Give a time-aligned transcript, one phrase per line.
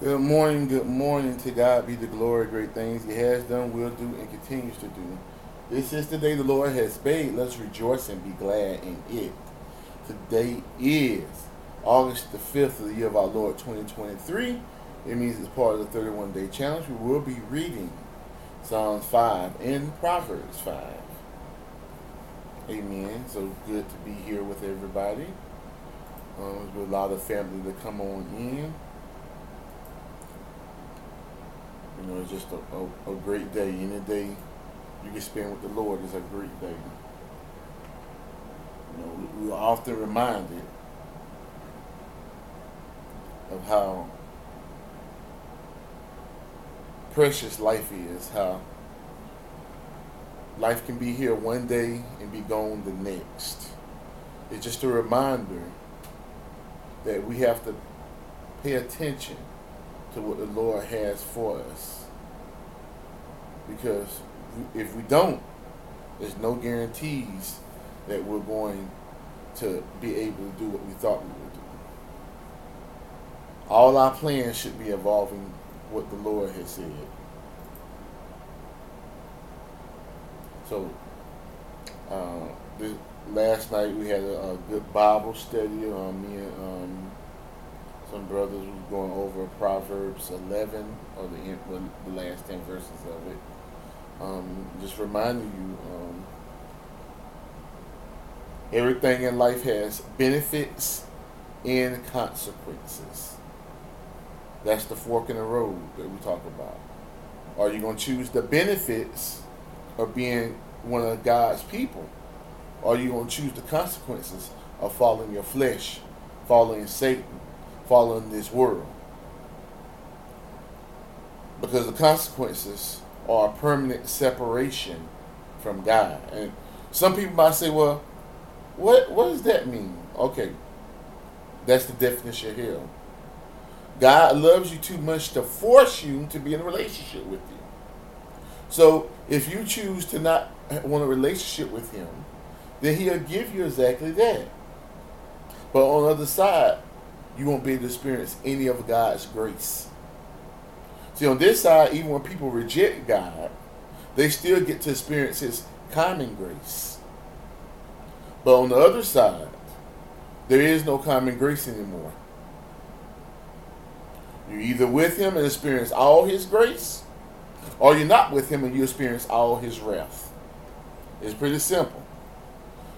[0.00, 1.38] Good morning, good morning.
[1.38, 4.86] To God be the glory, great things He has done, will do, and continues to
[4.86, 5.18] do.
[5.70, 7.34] This is the day the Lord has made.
[7.34, 9.32] Let's rejoice and be glad in it.
[10.06, 11.24] Today is
[11.82, 14.60] August the 5th of the year of our Lord 2023.
[15.08, 16.86] It means it's part of the 31 day challenge.
[16.86, 17.92] We will be reading
[18.62, 20.84] Psalms 5 and Proverbs 5.
[22.70, 23.24] Amen.
[23.26, 25.26] So good to be here with everybody.
[26.38, 28.72] Um, a lot of family to come on in.
[32.00, 33.68] You know, it's just a, a, a great day.
[33.68, 34.36] Any day
[35.04, 36.74] you can spend with the Lord is a great day.
[38.92, 40.62] You know, we, we are often reminded
[43.50, 44.08] of how
[47.12, 48.60] precious life is, how
[50.58, 53.68] life can be here one day and be gone the next.
[54.50, 55.62] It's just a reminder
[57.04, 57.74] that we have to
[58.62, 59.36] pay attention
[60.18, 62.04] to what the Lord has for us.
[63.68, 64.20] Because
[64.74, 65.40] if we don't,
[66.18, 67.60] there's no guarantees
[68.08, 68.90] that we're going
[69.56, 71.60] to be able to do what we thought we would do.
[73.68, 75.52] All our plans should be involving
[75.90, 76.92] what the Lord has said.
[80.68, 80.90] So,
[82.10, 82.94] uh, this,
[83.30, 85.66] last night we had a, a good Bible study.
[85.66, 87.10] Um, me and um,
[88.18, 93.38] some brothers was going over Proverbs 11 or the the last 10 verses of it.
[94.20, 96.26] Um, just reminding you, um,
[98.72, 101.04] everything in life has benefits
[101.64, 103.36] and consequences.
[104.64, 106.80] That's the fork in the road that we talk about.
[107.56, 109.42] Are you going to choose the benefits
[109.96, 112.08] of being one of God's people?
[112.82, 116.00] Or are you going to choose the consequences of following your flesh,
[116.48, 117.38] following Satan,
[117.88, 118.86] following this world?
[121.60, 125.08] Because the consequences are permanent separation
[125.60, 126.20] from God.
[126.32, 126.52] And
[126.92, 128.02] some people might say, well,
[128.76, 129.96] what, what does that mean?
[130.16, 130.52] Okay,
[131.66, 132.90] that's the definition of hell.
[134.00, 137.58] God loves you too much to force you to be in a relationship with you.
[138.68, 140.50] So if you choose to not
[140.84, 142.08] want a relationship with Him,
[142.80, 144.46] then He'll give you exactly that.
[145.72, 146.78] But on the other side,
[147.38, 149.88] you won't be able to experience any of God's grace.
[151.14, 153.50] See, on this side, even when people reject God,
[154.16, 156.98] they still get to experience His common grace.
[158.44, 159.48] But on the other side,
[160.48, 162.12] there is no common grace anymore.
[164.50, 167.02] You're either with him and experience all his grace,
[167.78, 170.32] or you're not with him and you experience all his wrath.
[171.20, 172.02] It's pretty simple.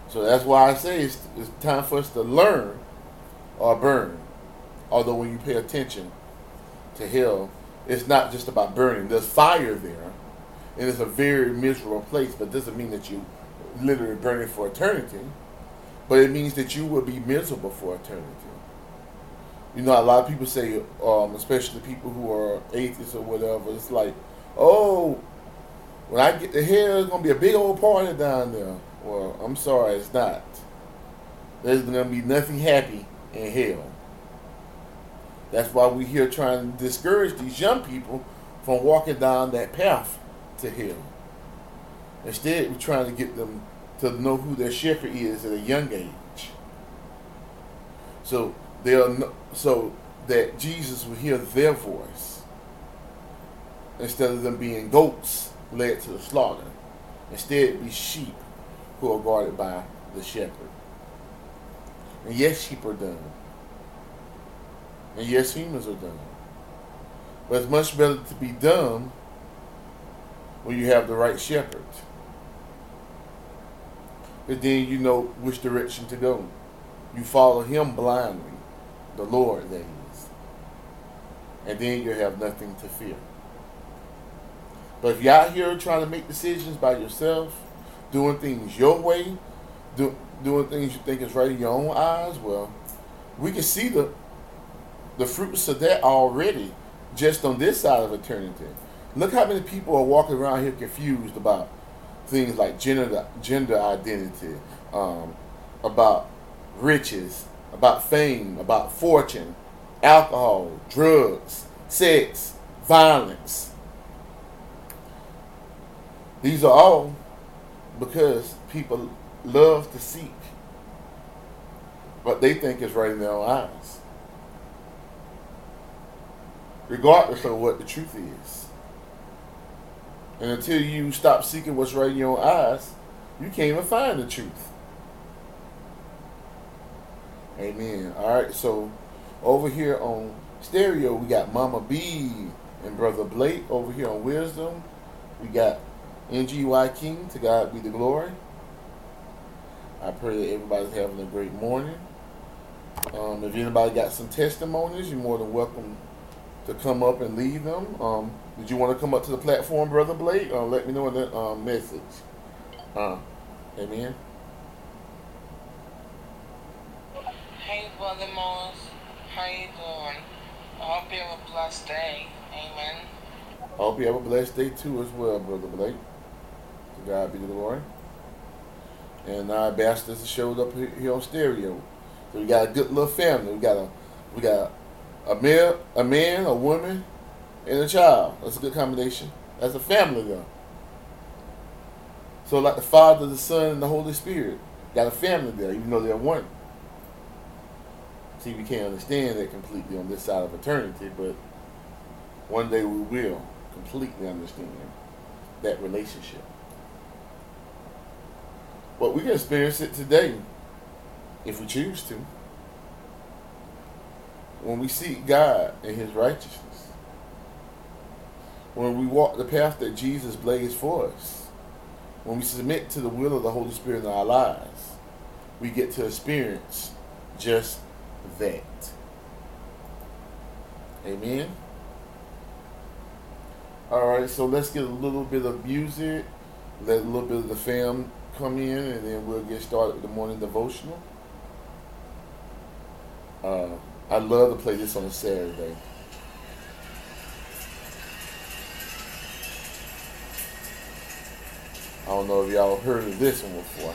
[0.08, 2.78] So that's why I say it's, it's time for us to learn
[3.58, 4.18] or burn.
[4.90, 6.10] Although when you pay attention
[6.96, 7.50] to hell,
[7.86, 9.08] it's not just about burning.
[9.08, 10.12] There's fire there,
[10.78, 13.24] and it's a very miserable place, but it doesn't mean that you
[13.80, 15.20] literally burn burning for eternity.
[16.08, 18.50] But it means that you will be miserable for eternity
[19.76, 23.70] you know, a lot of people say, um, especially people who are atheists or whatever,
[23.70, 24.14] it's like,
[24.56, 25.12] oh,
[26.08, 28.76] when I get to hell, it's gonna be a big old party down there.
[29.04, 30.42] Well, I'm sorry, it's not.
[31.62, 33.89] There's gonna be nothing happy in hell.
[35.52, 38.24] That's why we're here trying to discourage these young people
[38.64, 40.18] from walking down that path
[40.58, 41.02] to hell.
[42.24, 43.62] Instead, we're trying to get them
[44.00, 46.50] to know who their shepherd is at a young age.
[48.22, 49.92] So they'll so
[50.26, 52.42] that Jesus will hear their voice
[53.98, 56.64] instead of them being goats led to the slaughter.
[57.30, 58.34] Instead, be sheep
[59.00, 59.82] who are guarded by
[60.14, 60.68] the shepherd.
[62.26, 63.18] And yes, sheep are dumb.
[65.16, 66.18] And yes, humans are dumb.
[67.48, 69.12] But it's much better to be dumb
[70.64, 71.82] when you have the right shepherd.
[74.46, 76.48] But then you know which direction to go.
[77.16, 78.52] You follow him blindly
[79.16, 80.28] the Lord, that is.
[81.66, 83.16] And then you have nothing to fear.
[85.02, 87.58] But if you're out here trying to make decisions by yourself,
[88.12, 89.36] doing things your way,
[89.96, 92.72] do, doing things you think is right in your own eyes, well,
[93.38, 94.10] we can see the
[95.18, 96.72] the fruits of that already
[97.16, 98.66] just on this side of eternity.
[99.16, 101.68] Look how many people are walking around here confused about
[102.26, 104.54] things like gender gender identity,
[104.92, 105.34] um,
[105.82, 106.28] about
[106.78, 109.54] riches, about fame, about fortune,
[110.02, 112.54] alcohol, drugs, sex,
[112.86, 113.72] violence.
[116.42, 117.14] These are all
[117.98, 119.10] because people
[119.44, 120.32] love to seek
[122.22, 123.99] what they think is right in their own eyes.
[126.90, 128.66] Regardless of what the truth is.
[130.40, 132.90] And until you stop seeking what's right in your eyes,
[133.40, 134.68] you can't even find the truth.
[137.58, 138.12] Amen.
[138.18, 138.90] All right, so
[139.42, 142.32] over here on stereo, we got Mama B
[142.84, 144.82] and Brother Blake over here on Wisdom.
[145.40, 145.78] We got
[146.32, 148.32] NGY King, to God be the glory.
[150.02, 151.98] I pray that everybody's having a great morning.
[153.14, 155.96] Um, if anybody got some testimonies, you're more than welcome
[156.70, 158.00] to come up and leave them.
[158.00, 160.50] Um, did you want to come up to the platform, Brother Blake?
[160.52, 162.00] Uh, let me know in the um, message.
[162.94, 163.18] Uh,
[163.76, 164.14] amen.
[167.66, 168.76] Hey, Brother Moss.
[169.34, 170.16] How you doing?
[170.80, 172.26] I hope you have a blessed day.
[172.52, 172.96] Amen.
[173.62, 175.94] I hope you have a blessed day too as well, Brother Blake.
[175.94, 177.80] To God be the glory.
[179.26, 181.80] And our ambassadors showed up here on stereo.
[182.32, 183.54] So we got a good little family.
[183.54, 183.88] We got a
[184.34, 184.72] we got
[185.28, 187.04] a man, a man, a woman,
[187.66, 188.36] and a child.
[188.42, 189.30] That's a good combination.
[189.60, 190.46] That's a family though.
[192.46, 194.58] So like the Father, the Son, and the Holy Spirit.
[194.94, 196.44] Got a family there, even though they're one.
[198.40, 201.34] See, we can't understand that completely on this side of eternity, but
[202.48, 204.70] one day we will completely understand
[205.62, 206.42] that relationship.
[208.98, 210.34] But we can experience it today
[211.44, 212.24] if we choose to.
[214.62, 216.88] When we seek God and His righteousness,
[218.74, 221.46] when we walk the path that Jesus blazed for us,
[222.24, 224.92] when we submit to the will of the Holy Spirit in our lives,
[225.60, 226.92] we get to experience
[227.38, 227.80] just
[228.38, 228.90] that.
[231.06, 231.48] Amen.
[233.90, 236.24] All right, so let's get a little bit of music,
[236.84, 240.02] let a little bit of the fam come in, and then we'll get started with
[240.02, 241.02] the morning devotional.
[243.42, 243.70] Uh,
[244.10, 245.76] I love to play this on a Saturday.
[252.02, 253.94] I don't know if y'all heard of this one before.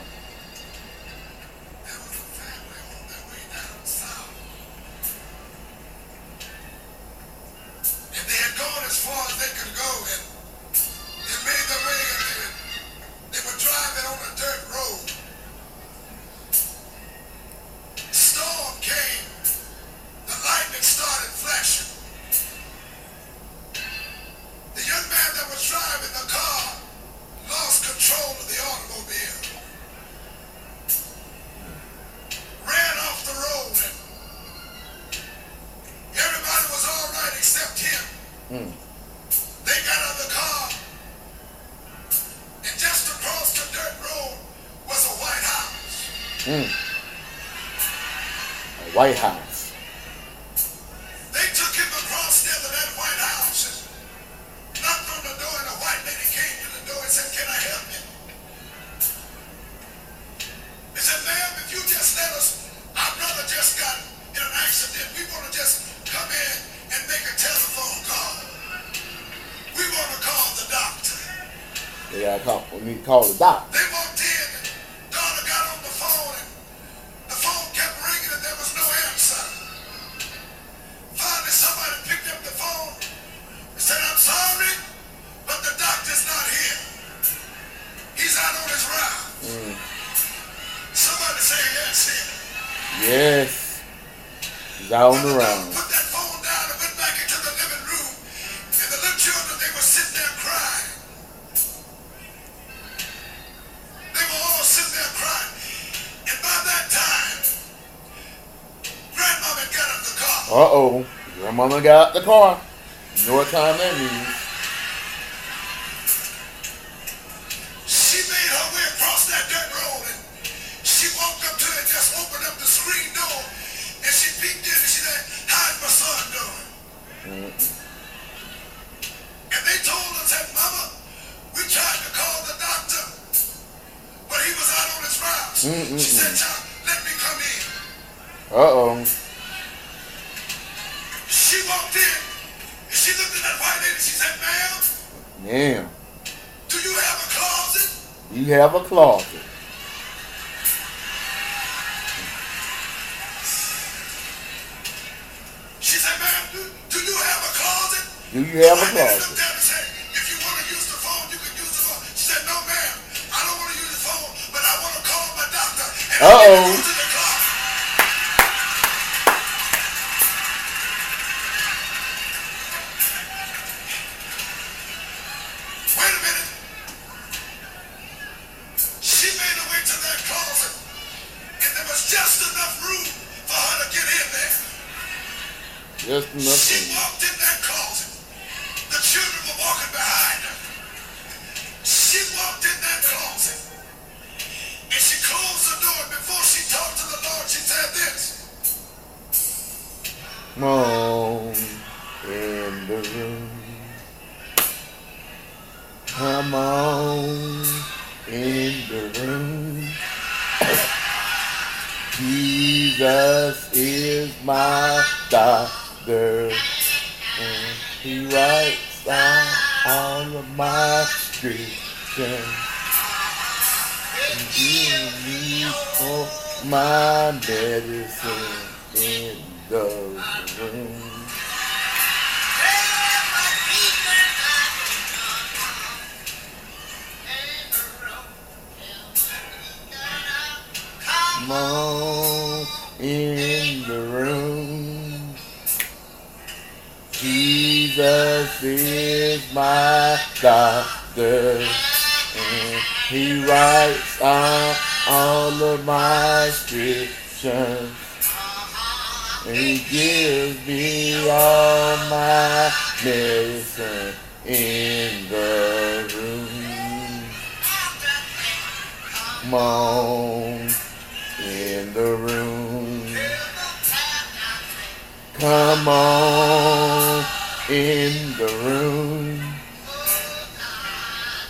[104.66, 105.54] Sitting there crying.
[106.26, 107.38] And by that time,
[109.14, 110.38] Grandmama got out the car.
[110.50, 111.06] Uh-oh.
[111.38, 112.60] Grandmama got out the car.
[113.16, 114.35] You know what time that means.
[138.56, 139.04] Uh-oh.
[141.28, 142.16] She walked in,
[142.88, 144.72] and she looked at that white lady, she said, ma'am.
[145.44, 145.88] Ma'am.
[146.72, 147.92] Do you have a closet?
[148.32, 149.44] You have a closet.
[155.80, 158.04] She said, ma'am, do, do you have a closet?
[158.32, 159.36] Do you have a closet?
[162.16, 162.96] She said, No, ma'am.
[163.28, 165.84] I don't want to use the phone, but I want to call my doctor.
[166.24, 166.85] Uh oh.
[269.46, 270.68] Come on
[271.40, 273.06] in the room.
[275.34, 277.24] Come on
[277.70, 279.40] in the room.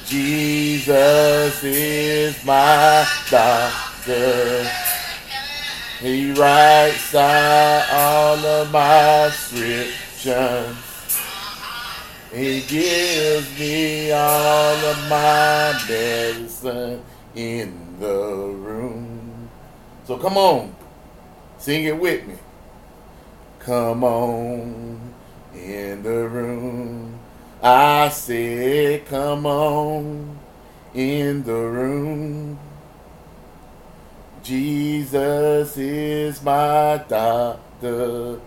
[0.04, 4.68] Jesus is my doctor.
[6.00, 10.76] He writes out all of my scriptures.
[12.30, 17.02] He gives me all of my medicine
[17.34, 19.48] in the room.
[20.06, 20.74] So come on,
[21.58, 22.36] sing it with me.
[23.60, 25.14] Come on
[25.54, 27.18] in the room.
[27.62, 30.38] I said, come on
[30.94, 32.58] in the room.
[34.42, 38.38] Jesus is my doctor,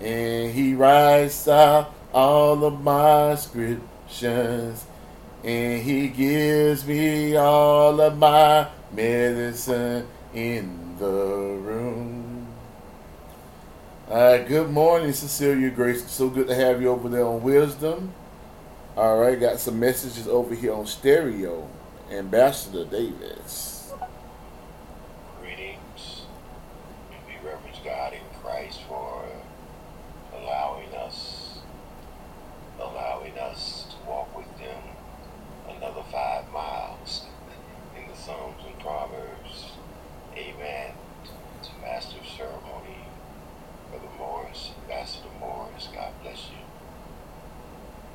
[0.00, 4.86] and he writes out all of my scriptures,
[5.42, 12.46] and he gives me all of my medicine in the room.
[14.08, 16.08] All right, good morning, Cecilia Grace.
[16.10, 18.12] So good to have you over there on Wisdom.
[18.96, 21.68] All right, got some messages over here on stereo.
[22.10, 23.92] Ambassador Davis.
[25.40, 26.26] Greetings.
[27.26, 29.24] We reverence God in Christ for
[30.38, 31.58] allowing us,
[32.78, 34.78] allowing us to walk with Him
[35.68, 37.24] another five miles
[37.96, 39.72] in the Psalms and Proverbs.
[40.36, 40.92] Amen.
[41.62, 43.06] To Master of Ceremony,
[43.90, 45.88] Brother Morris, Ambassador Morris.
[45.94, 46.62] God bless you.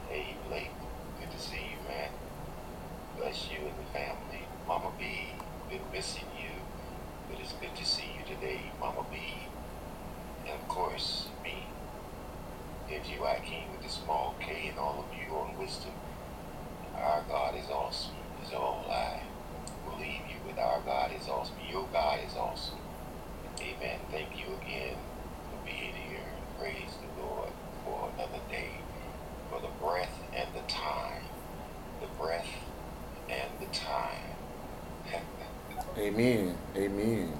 [0.09, 0.71] Hey, Blake.
[1.19, 2.09] Good to see you, man.
[3.17, 4.45] Bless you and the family.
[4.67, 5.05] Mama B,
[5.69, 6.55] been missing you.
[7.29, 9.17] But it's good to see you today, Mama B.
[10.45, 11.65] And of course, me.
[12.89, 15.91] MG King with the small K and all of you on wisdom.
[16.95, 19.21] Our God is awesome, is all I
[19.89, 20.57] believe you with.
[20.57, 21.55] Our God is awesome.
[21.69, 22.79] Your God is awesome.
[23.59, 23.99] Amen.
[24.11, 24.95] Thank you again
[25.49, 26.25] for being here.
[26.59, 27.49] Praise the Lord
[27.85, 28.71] for another day,
[29.49, 31.23] for the breath and the time.
[32.01, 32.47] The breath
[33.29, 34.35] and the time.
[35.97, 36.57] Amen.
[36.75, 37.33] Amen.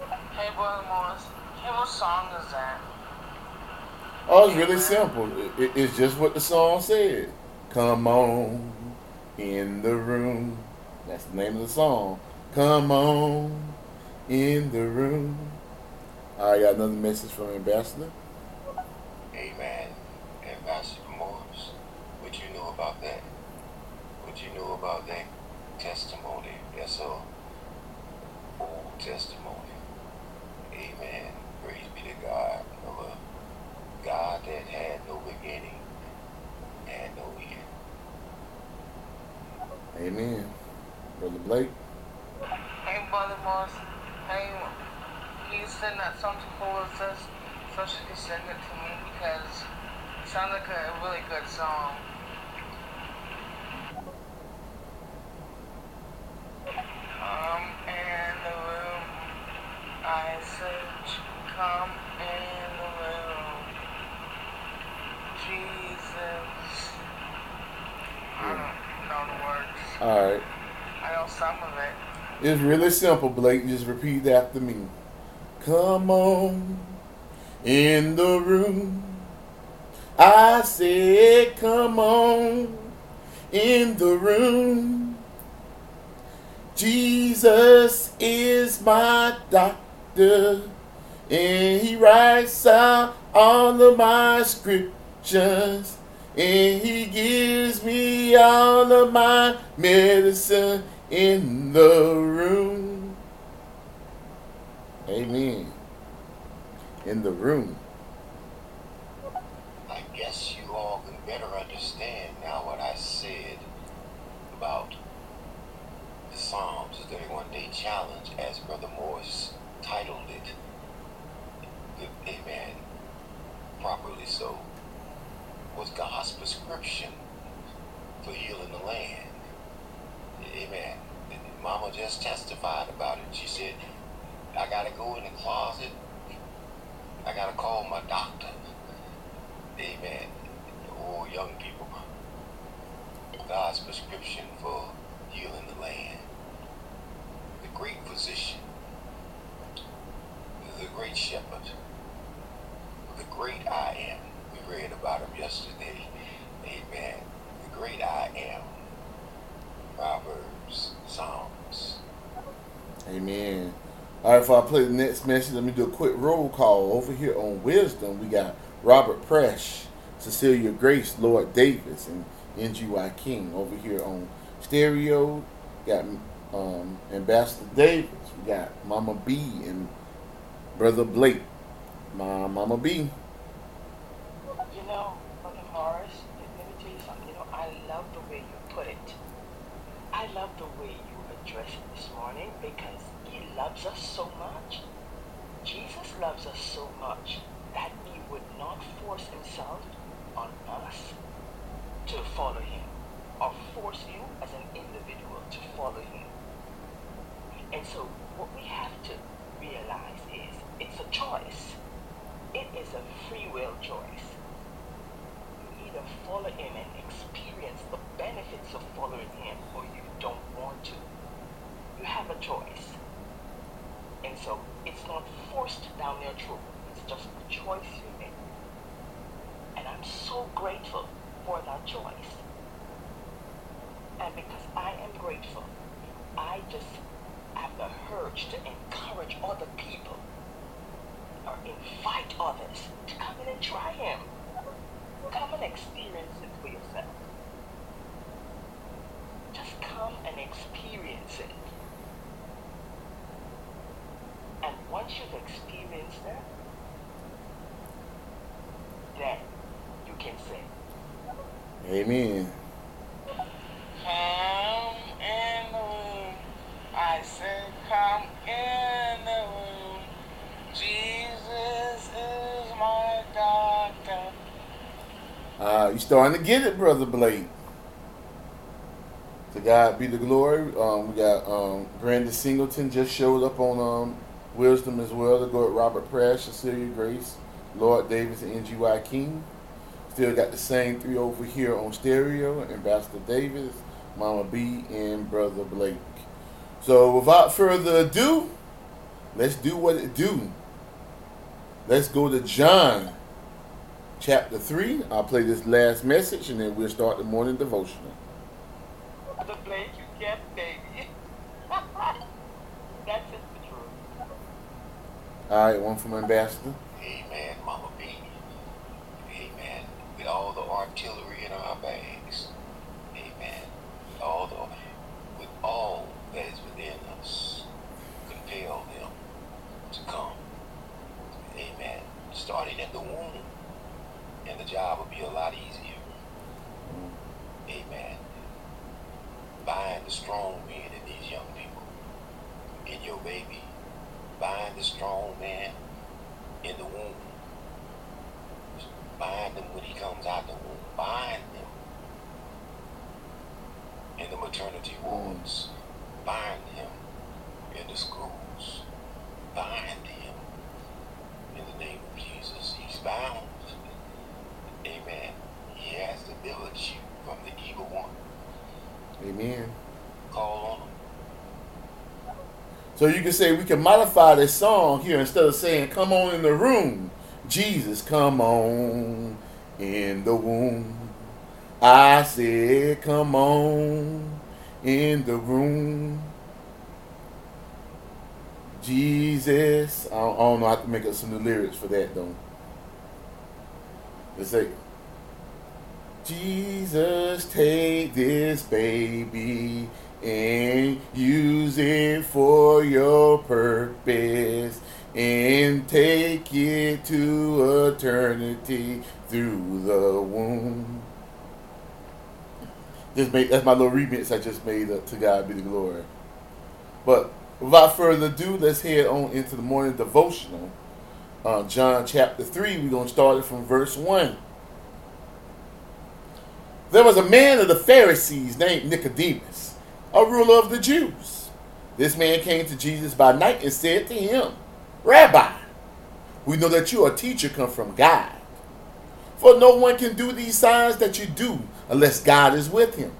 [0.00, 1.22] Hey, Brother Morris.
[1.62, 2.80] Hey, what song is that?
[4.28, 4.48] Oh,
[4.80, 5.30] it's simple.
[5.38, 7.30] It- it- it's just what the song said.
[7.68, 8.72] Come on
[9.36, 10.56] in the room.
[11.06, 12.18] That's the name of the song.
[12.54, 13.74] Come on
[14.26, 15.36] in the room.
[16.38, 18.10] I got another message from Ambassador.
[19.34, 19.88] Amen.
[20.48, 21.72] Ambassador Morris,
[22.22, 23.20] what you know about that?
[24.24, 25.26] What you know about that
[25.78, 26.56] testimony?
[26.74, 27.26] That's all.
[28.58, 29.76] Old testimony.
[30.72, 31.32] Amen.
[31.62, 32.62] Praise be to God.
[32.86, 33.10] Of a
[34.04, 35.78] God that had no beginning
[36.88, 37.60] and no end.
[40.00, 40.46] Amen.
[41.18, 41.68] Brother Blake.
[42.86, 43.72] Hey, Brother Morris.
[44.28, 44.48] Hey,
[45.52, 47.28] you send that song to Felicity
[47.76, 48.96] so she can send it to me?
[49.12, 49.60] Because
[50.24, 51.92] it sounds like a really good song.
[57.20, 59.04] Come in the room.
[60.02, 60.88] I said,
[61.52, 61.92] come
[62.24, 63.60] in the room.
[65.44, 66.96] Jesus.
[68.40, 69.80] I don't know the words.
[70.00, 70.42] All right.
[71.04, 71.96] I know some of it.
[72.42, 73.66] It's really simple, Blake.
[73.66, 74.76] Just repeat after me.
[75.64, 76.78] Come on
[77.64, 79.02] in the room.
[80.18, 82.78] I said, come on
[83.52, 85.18] in the room.
[86.74, 90.62] Jesus is my doctor,
[91.30, 95.98] and he writes out all of my scriptures,
[96.34, 103.16] and he gives me all of my medicine in the room.
[105.08, 105.72] Amen.
[107.04, 107.76] In the room.
[109.90, 113.58] I guess you all can better understand now what I said
[114.52, 114.96] about
[116.30, 120.54] the Psalms, the 31 Day Challenge, as Brother Morris titled it.
[121.98, 122.76] The- Amen.
[123.80, 124.60] Properly so.
[125.76, 127.12] Was God's prescription
[128.22, 129.30] for healing the land.
[130.44, 130.98] Amen.
[131.30, 133.24] And Mama just testified about it.
[133.32, 133.74] She said,
[134.58, 135.90] I gotta go in the closet.
[137.26, 138.48] I gotta call my doctor.
[139.78, 140.28] Amen.
[140.90, 141.88] Oh, young people.
[143.48, 144.92] God's prescription for
[145.28, 146.20] healing the land.
[147.62, 148.60] The great physician.
[150.80, 151.70] The great shepherd.
[153.18, 154.20] The great I am.
[154.52, 156.08] We read about him yesterday.
[156.64, 157.16] Amen.
[157.64, 158.62] The great I am.
[159.96, 161.98] Proverbs, Psalms.
[163.08, 163.74] Amen.
[164.22, 166.92] All right, before I play the next message, let me do a quick roll call.
[166.92, 169.86] Over here on Wisdom, we got Robert Presh,
[170.18, 172.26] Cecilia Grace, Lord Davis, and
[172.58, 173.54] NGY King.
[173.54, 174.28] Over here on
[174.60, 175.42] Stereo,
[175.86, 176.04] got
[176.52, 178.10] um, Ambassador Davis.
[178.38, 179.88] We got Mama B and
[180.76, 181.40] Brother Blake.
[182.14, 182.90] My Mama B.
[182.90, 183.08] You
[184.86, 186.12] know, Brother Morris,
[186.58, 187.28] let me tell you something.
[187.28, 189.14] You know, I love the way you put it.
[190.12, 194.39] I love the way you addressed it this morning because he loves us so much.
[196.20, 197.38] Loves us so much
[197.72, 199.80] that he would not force himself
[200.36, 201.14] on us
[202.08, 202.84] to follow him
[203.40, 206.28] or force you as an individual to follow him.
[207.72, 208.04] And so
[208.36, 209.12] what we have to
[209.62, 211.72] realize is it's a choice.
[212.52, 214.36] It is a free will choice.
[215.56, 220.84] You either follow him and experience the benefits of following him or you don't want
[220.84, 221.00] to.
[221.98, 222.92] You have a choice.
[224.24, 226.60] And so it's not forced down your throat.
[226.90, 228.32] It's just a choice you make.
[229.76, 231.08] And I'm so grateful
[231.44, 232.32] for that choice.
[234.20, 235.64] And because I am grateful,
[236.36, 236.86] I just
[237.54, 240.16] have the urge to encourage other people
[241.46, 244.18] or invite others to come in and try him.
[245.32, 247.14] Come and experience it for yourself.
[249.54, 251.69] Just come and experience it.
[255.10, 256.36] You've experienced it,
[259.18, 259.38] then
[260.06, 260.60] you can say,
[261.90, 262.50] Amen.
[264.04, 266.34] Come in the room.
[266.94, 270.00] I said, come in the room.
[270.74, 274.32] Jesus is my doctor.
[275.58, 277.46] Uh, you starting to get it, brother Blake.
[279.54, 280.72] To God be the glory.
[280.76, 284.16] Um, we got um, Brandon Singleton just showed up on um,
[284.60, 285.40] Wisdom as well.
[285.40, 287.36] To go with Robert Prash, Cecilia Grace,
[287.76, 289.42] Lord Davis, and NGY King.
[290.10, 292.62] Still got the same three over here on stereo.
[292.70, 293.74] Ambassador Davis,
[294.18, 295.96] Mama B, and Brother Blake.
[296.82, 298.50] So without further ado,
[299.34, 300.52] let's do what it do.
[301.88, 303.14] Let's go to John
[304.20, 305.04] chapter 3.
[305.10, 308.12] I'll play this last message and then we'll start the morning devotional.
[309.38, 311.08] the Blake you get, baby.
[311.70, 314.28] That's just the truth.
[315.50, 316.72] All right, one from Ambassador.
[317.02, 318.04] Amen, Mama B.
[319.34, 319.84] Amen.
[320.16, 322.46] With all the artillery in our bags.
[323.16, 323.62] Amen.
[324.22, 327.64] All the, with all that is within us,
[328.28, 329.10] compel them
[329.90, 330.34] to come.
[331.56, 332.00] Amen.
[332.32, 333.42] Starting in the womb,
[334.48, 335.98] and the job will be a lot easier.
[337.68, 338.18] Amen.
[339.66, 341.82] Bind the strong men in these young people.
[342.86, 343.62] In your baby.
[344.38, 345.72] Bind the strong man
[346.64, 347.14] in the womb.
[349.18, 350.78] Bind him when he comes out the womb.
[350.96, 351.66] Bind him
[354.18, 355.68] in the maternity wards.
[356.24, 356.88] Bind him
[357.78, 358.80] in the schools.
[359.54, 360.34] Bind him
[361.58, 362.74] in the name of Jesus.
[362.80, 363.48] He's bound.
[364.86, 365.32] Amen.
[365.74, 368.16] He has delivered you from the evil one.
[369.28, 369.70] Amen.
[370.30, 370.99] Call on him.
[373.00, 376.34] So you can say we can modify this song here instead of saying "Come on
[376.34, 377.10] in the room."
[377.48, 379.38] Jesus, come on
[379.78, 380.98] in the womb.
[381.80, 384.38] I said, come on
[384.84, 386.22] in the room.
[388.82, 390.06] Jesus.
[390.12, 390.66] I don't, I don't know.
[390.66, 392.36] I to make up some new lyrics for that though.
[394.36, 394.68] Let's say,
[396.26, 399.88] Jesus, take this baby
[400.22, 404.80] and use it for your purpose
[405.14, 411.02] and take it to eternity through the womb.
[413.16, 416.04] Just made that's my little remix I just made up to God be the glory.
[417.04, 420.70] But without further ado, let's head on into the morning devotional.
[421.44, 424.36] Uh, John chapter 3, we're going to start it from verse 1.
[426.90, 429.69] There was a man of the Pharisees named Nicodemus,
[430.12, 431.50] a ruler of the Jews.
[431.96, 434.52] This man came to Jesus by night and said to him,
[435.04, 435.52] Rabbi,
[436.46, 438.30] we know that you are a teacher come from God.
[439.36, 443.12] For no one can do these signs that you do unless God is with him.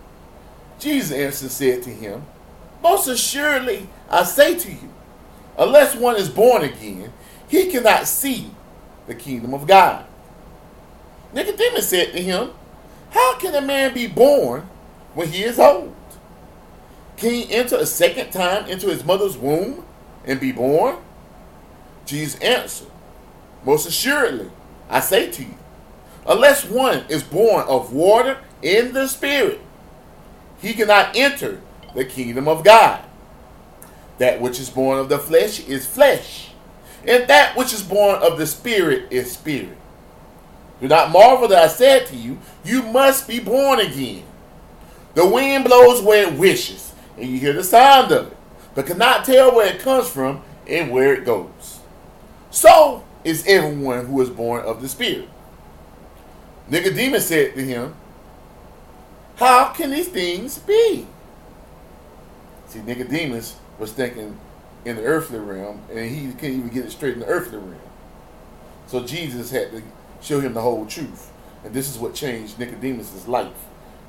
[0.79, 2.25] Jesus answered and said to him,
[2.83, 4.93] Most assuredly I say to you,
[5.59, 7.13] unless one is born again,
[7.49, 8.51] he cannot see
[9.07, 10.07] the kingdom of God.
[11.33, 12.51] Nicodemus said to him,
[13.11, 14.69] How can a man be born
[15.15, 15.95] when he is old?
[17.21, 19.85] Can he enter a second time into his mother's womb
[20.25, 20.97] and be born?
[22.07, 22.89] Jesus answered,
[23.63, 24.51] Most assuredly,
[24.89, 25.55] I say to you,
[26.27, 29.61] unless one is born of water in the Spirit,
[30.63, 31.61] he cannot enter
[31.95, 33.05] the kingdom of God.
[34.17, 36.53] That which is born of the flesh is flesh,
[37.07, 39.77] and that which is born of the Spirit is spirit.
[40.81, 44.25] Do not marvel that I said to you, You must be born again.
[45.13, 46.90] The wind blows where it wishes,
[47.21, 48.37] and you hear the sound of it,
[48.75, 51.81] but cannot tell where it comes from and where it goes.
[52.51, 55.29] So is everyone who is born of the Spirit.
[56.69, 57.95] Nicodemus said to him,
[59.37, 61.07] How can these things be?
[62.69, 64.39] See, Nicodemus was thinking
[64.85, 67.77] in the earthly realm, and he couldn't even get it straight in the earthly realm.
[68.87, 69.83] So Jesus had to
[70.23, 71.31] show him the whole truth.
[71.65, 73.53] And this is what changed Nicodemus' life.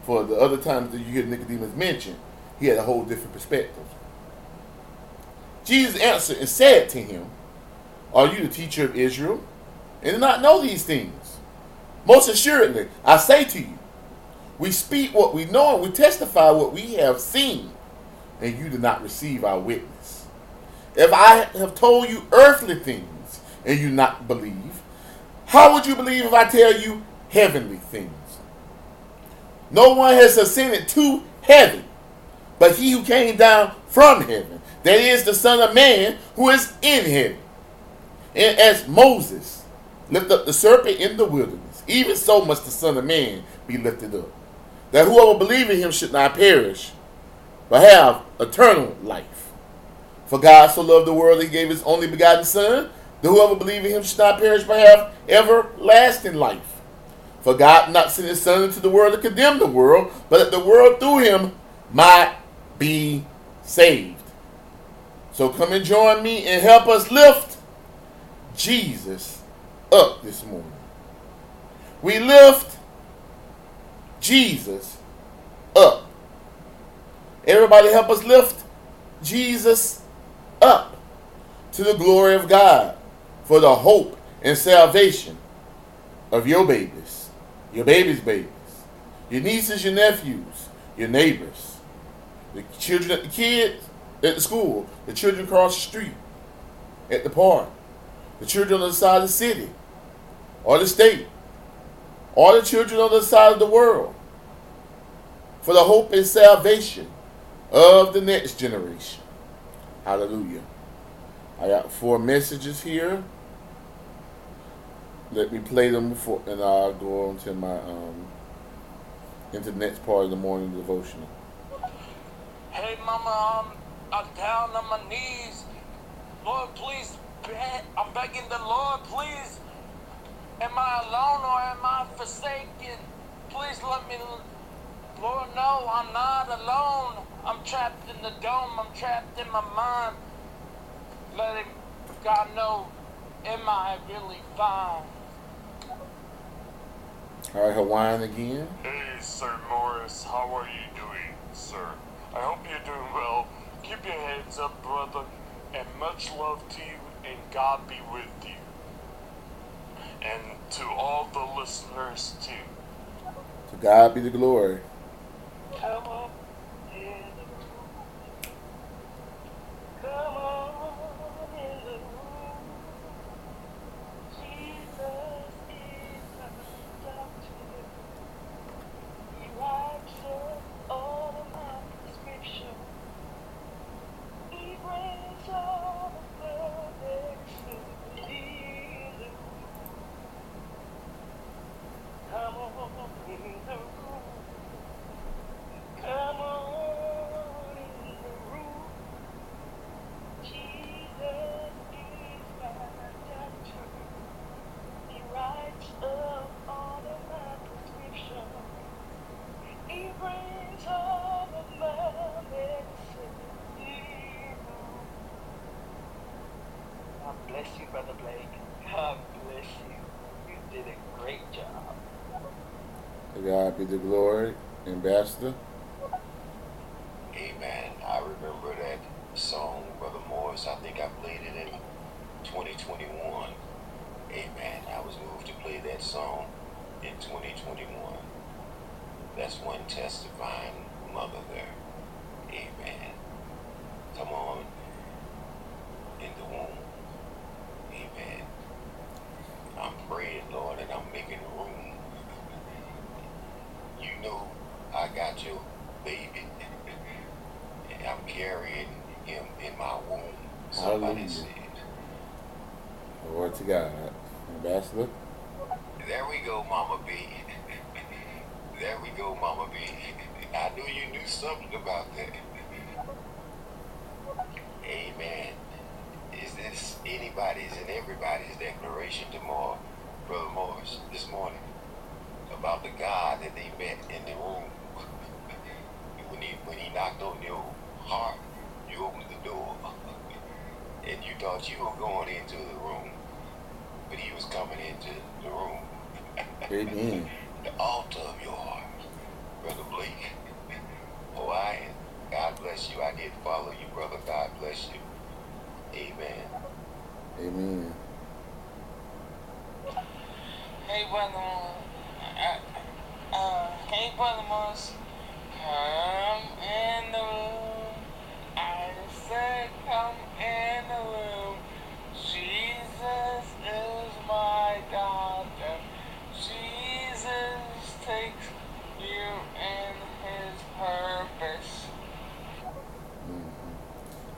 [0.04, 2.18] For the other times that you hear Nicodemus mentioned,
[2.62, 3.84] he had a whole different perspective.
[5.66, 7.26] Jesus answered and said to him,
[8.14, 9.44] Are you the teacher of Israel?
[10.04, 11.38] And do not know these things?
[12.06, 13.78] Most assuredly, I say to you,
[14.60, 17.72] we speak what we know and we testify what we have seen,
[18.40, 20.28] and you do not receive our witness.
[20.96, 24.82] If I have told you earthly things and you not believe,
[25.48, 28.12] how would you believe if I tell you heavenly things?
[29.72, 31.86] No one has ascended to heaven,
[32.62, 36.72] but he who came down from heaven, that is the Son of Man who is
[36.84, 37.40] in heaven.
[38.36, 39.66] And as Moses
[40.12, 43.80] lifted up the serpent in the wilderness, even so must the Son of Man be
[43.80, 44.30] lifted up,
[44.92, 46.92] that whoever believes in him should not perish,
[47.68, 49.50] but have eternal life.
[50.28, 52.92] For God so loved the world, that he gave his only begotten Son,
[53.24, 56.80] that whoever believes in him should not perish, but have everlasting life.
[57.42, 60.52] For God not sent his Son into the world to condemn the world, but that
[60.52, 61.54] the world through him
[61.92, 62.36] might
[62.82, 63.24] be
[63.62, 64.24] saved.
[65.34, 67.60] So come and join me and help us lift
[68.58, 69.40] Jesus
[69.92, 70.72] up this morning.
[72.02, 72.80] We lift
[74.20, 74.98] Jesus
[75.76, 76.08] up.
[77.46, 78.66] Everybody help us lift
[79.22, 80.02] Jesus
[80.60, 80.98] up
[81.74, 82.98] to the glory of God
[83.46, 85.38] for the hope and salvation
[86.32, 87.30] of your babies,
[87.72, 88.50] your babies' babies,
[89.30, 90.68] your nieces, your nephews,
[90.98, 91.71] your neighbors,
[92.54, 93.84] the children, at the kids
[94.24, 96.14] at the school, the children across the street,
[97.10, 97.70] at the park,
[98.40, 99.70] the children on the side of the city,
[100.64, 101.28] or the state,
[102.36, 104.14] all the children on the side of the world,
[105.62, 107.08] for the hope and salvation
[107.72, 109.22] of the next generation.
[110.06, 110.62] Hallelujah.
[111.60, 113.24] I got four messages here.
[115.32, 118.28] Let me play them before, and I'll go on to my um
[119.54, 121.28] into the next part of the morning devotional.
[122.72, 123.78] Hey, Mama, I'm,
[124.14, 125.66] I'm down on my knees.
[126.46, 127.18] Lord, please,
[127.98, 129.60] I'm begging the Lord, please.
[130.62, 132.98] Am I alone or am I forsaken?
[133.50, 134.16] Please let me,
[135.22, 137.26] Lord, no, I'm not alone.
[137.46, 138.80] I'm trapped in the dome.
[138.80, 140.16] I'm trapped in my mind.
[141.38, 141.74] Let him,
[142.24, 142.88] God know,
[143.46, 145.08] am I really found?
[147.54, 148.68] All right, Hawaiian again.
[148.82, 151.90] Hey, Sir Morris, how are you doing, sir?
[152.36, 153.48] I hope you're doing well.
[153.84, 155.26] Keep your heads up, brother,
[155.74, 158.56] and much love to you, and God be with you.
[160.22, 160.42] and
[160.72, 162.54] to all the listeners too.
[163.72, 164.82] To God be the glory.
[165.80, 166.32] Come on.
[170.02, 170.71] Come on
[217.72, 218.92] bless you, Brother Blake.
[218.92, 220.54] God bless you.
[220.54, 221.96] You did a great job.
[223.36, 224.54] To God be the glory.
[224.88, 225.54] Ambassador.
[227.34, 227.92] Amen.
[228.06, 229.00] I remember that
[229.38, 230.68] song, Brother Morris.
[230.68, 231.80] I think I played it in
[232.44, 233.50] 2021.
[234.32, 234.84] Amen.
[234.94, 236.48] I was moved to play that song
[237.04, 237.88] in 2021.
[239.38, 240.74] That's one testifying
[241.14, 241.70] mother there.
[242.50, 243.12] Amen.
[244.18, 244.66] Come on
[246.20, 246.78] in the womb.
[247.94, 248.46] Amen.
[249.80, 251.98] I'm praying, Lord, and I'm making room.
[254.02, 254.48] You know
[254.94, 255.62] I got your
[256.06, 256.46] baby.
[257.92, 258.88] and I'm carrying
[259.26, 260.22] him in my womb.
[260.72, 261.30] Somebody Hallelujah.
[261.30, 261.48] said.
[263.28, 263.92] Glory to God.
[264.56, 265.08] Ambassador.
[266.08, 267.14] There we go, Mama B.
[268.80, 269.80] there we go, Mama B.
[270.56, 272.36] I knew you knew something about that.
[274.86, 275.54] Amen.
[276.34, 279.78] Is this anybody's and everybody's declaration tomorrow,
[280.28, 281.60] Brother Morris, this morning,
[282.58, 284.64] about the God that they met in the room?
[286.30, 287.64] when he when he knocked on your
[288.06, 288.38] heart,
[288.90, 289.76] you opened the door,
[291.04, 293.12] and you thought you were going into the room,
[294.10, 295.10] but he was coming into
[295.44, 295.80] the room
[296.72, 297.30] Amen.
[297.64, 298.86] the altar of your heart,
[299.64, 300.32] Brother Blake.
[301.36, 301.80] Oh, I
[302.32, 303.02] God bless you.
[303.02, 304.18] I did follow you, brother.
[304.26, 305.00] God bless you.
[305.94, 306.46] Amen.
[307.38, 307.94] Amen.
[310.88, 311.36] Hey, brother,
[312.38, 314.94] uh, uh, hey, brother Moss,
[315.52, 317.96] come in the room.
[318.56, 318.92] I
[319.28, 321.58] said, come in the room.
[322.14, 325.76] Jesus is my doctor.
[326.34, 328.48] Jesus takes
[328.98, 329.28] you
[329.60, 331.86] in his purpose.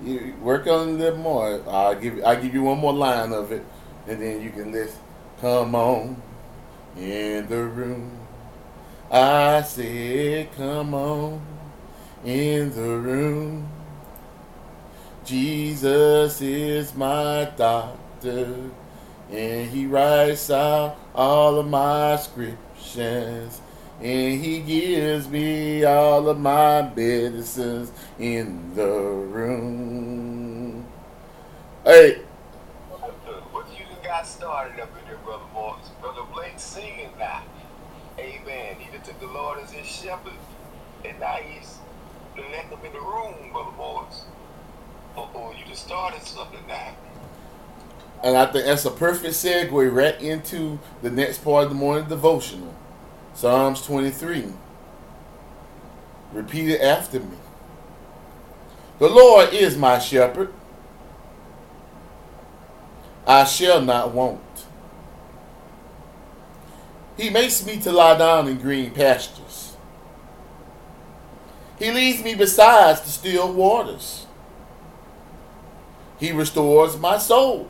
[0.03, 1.61] You work on little more.
[1.69, 3.63] I'll give I'll give you one more line of it,
[4.07, 4.97] and then you can just
[5.41, 6.21] Come on
[6.97, 8.11] in the room.
[9.11, 11.41] I said, come on
[12.25, 13.69] in the room.
[15.25, 18.71] Jesus is my doctor,
[19.31, 23.61] and he writes out all of my scriptures,
[24.01, 30.85] and he gives me all of my medicines in the room.
[31.85, 32.21] Hey,
[33.51, 35.89] What you done got started up in there, Brother Morris?
[36.01, 37.43] Brother Blake singing now.
[38.19, 38.75] Amen.
[38.79, 40.33] He done took the Lord as his shepherd,
[41.05, 41.79] and now he's
[42.37, 44.25] let them in the room, Brother Morris.
[45.17, 46.95] Uh-oh, you just started something now.
[48.23, 52.07] and I think that's a perfect segue right into the next part of the morning
[52.07, 52.73] devotional.
[53.33, 54.45] Psalms 23.
[56.33, 57.37] Repeat it after me.
[58.99, 60.53] The Lord is my shepherd.
[63.25, 64.41] I shall not want.
[67.17, 69.75] He makes me to lie down in green pastures.
[71.77, 74.25] He leads me beside the still waters.
[76.19, 77.69] He restores my soul.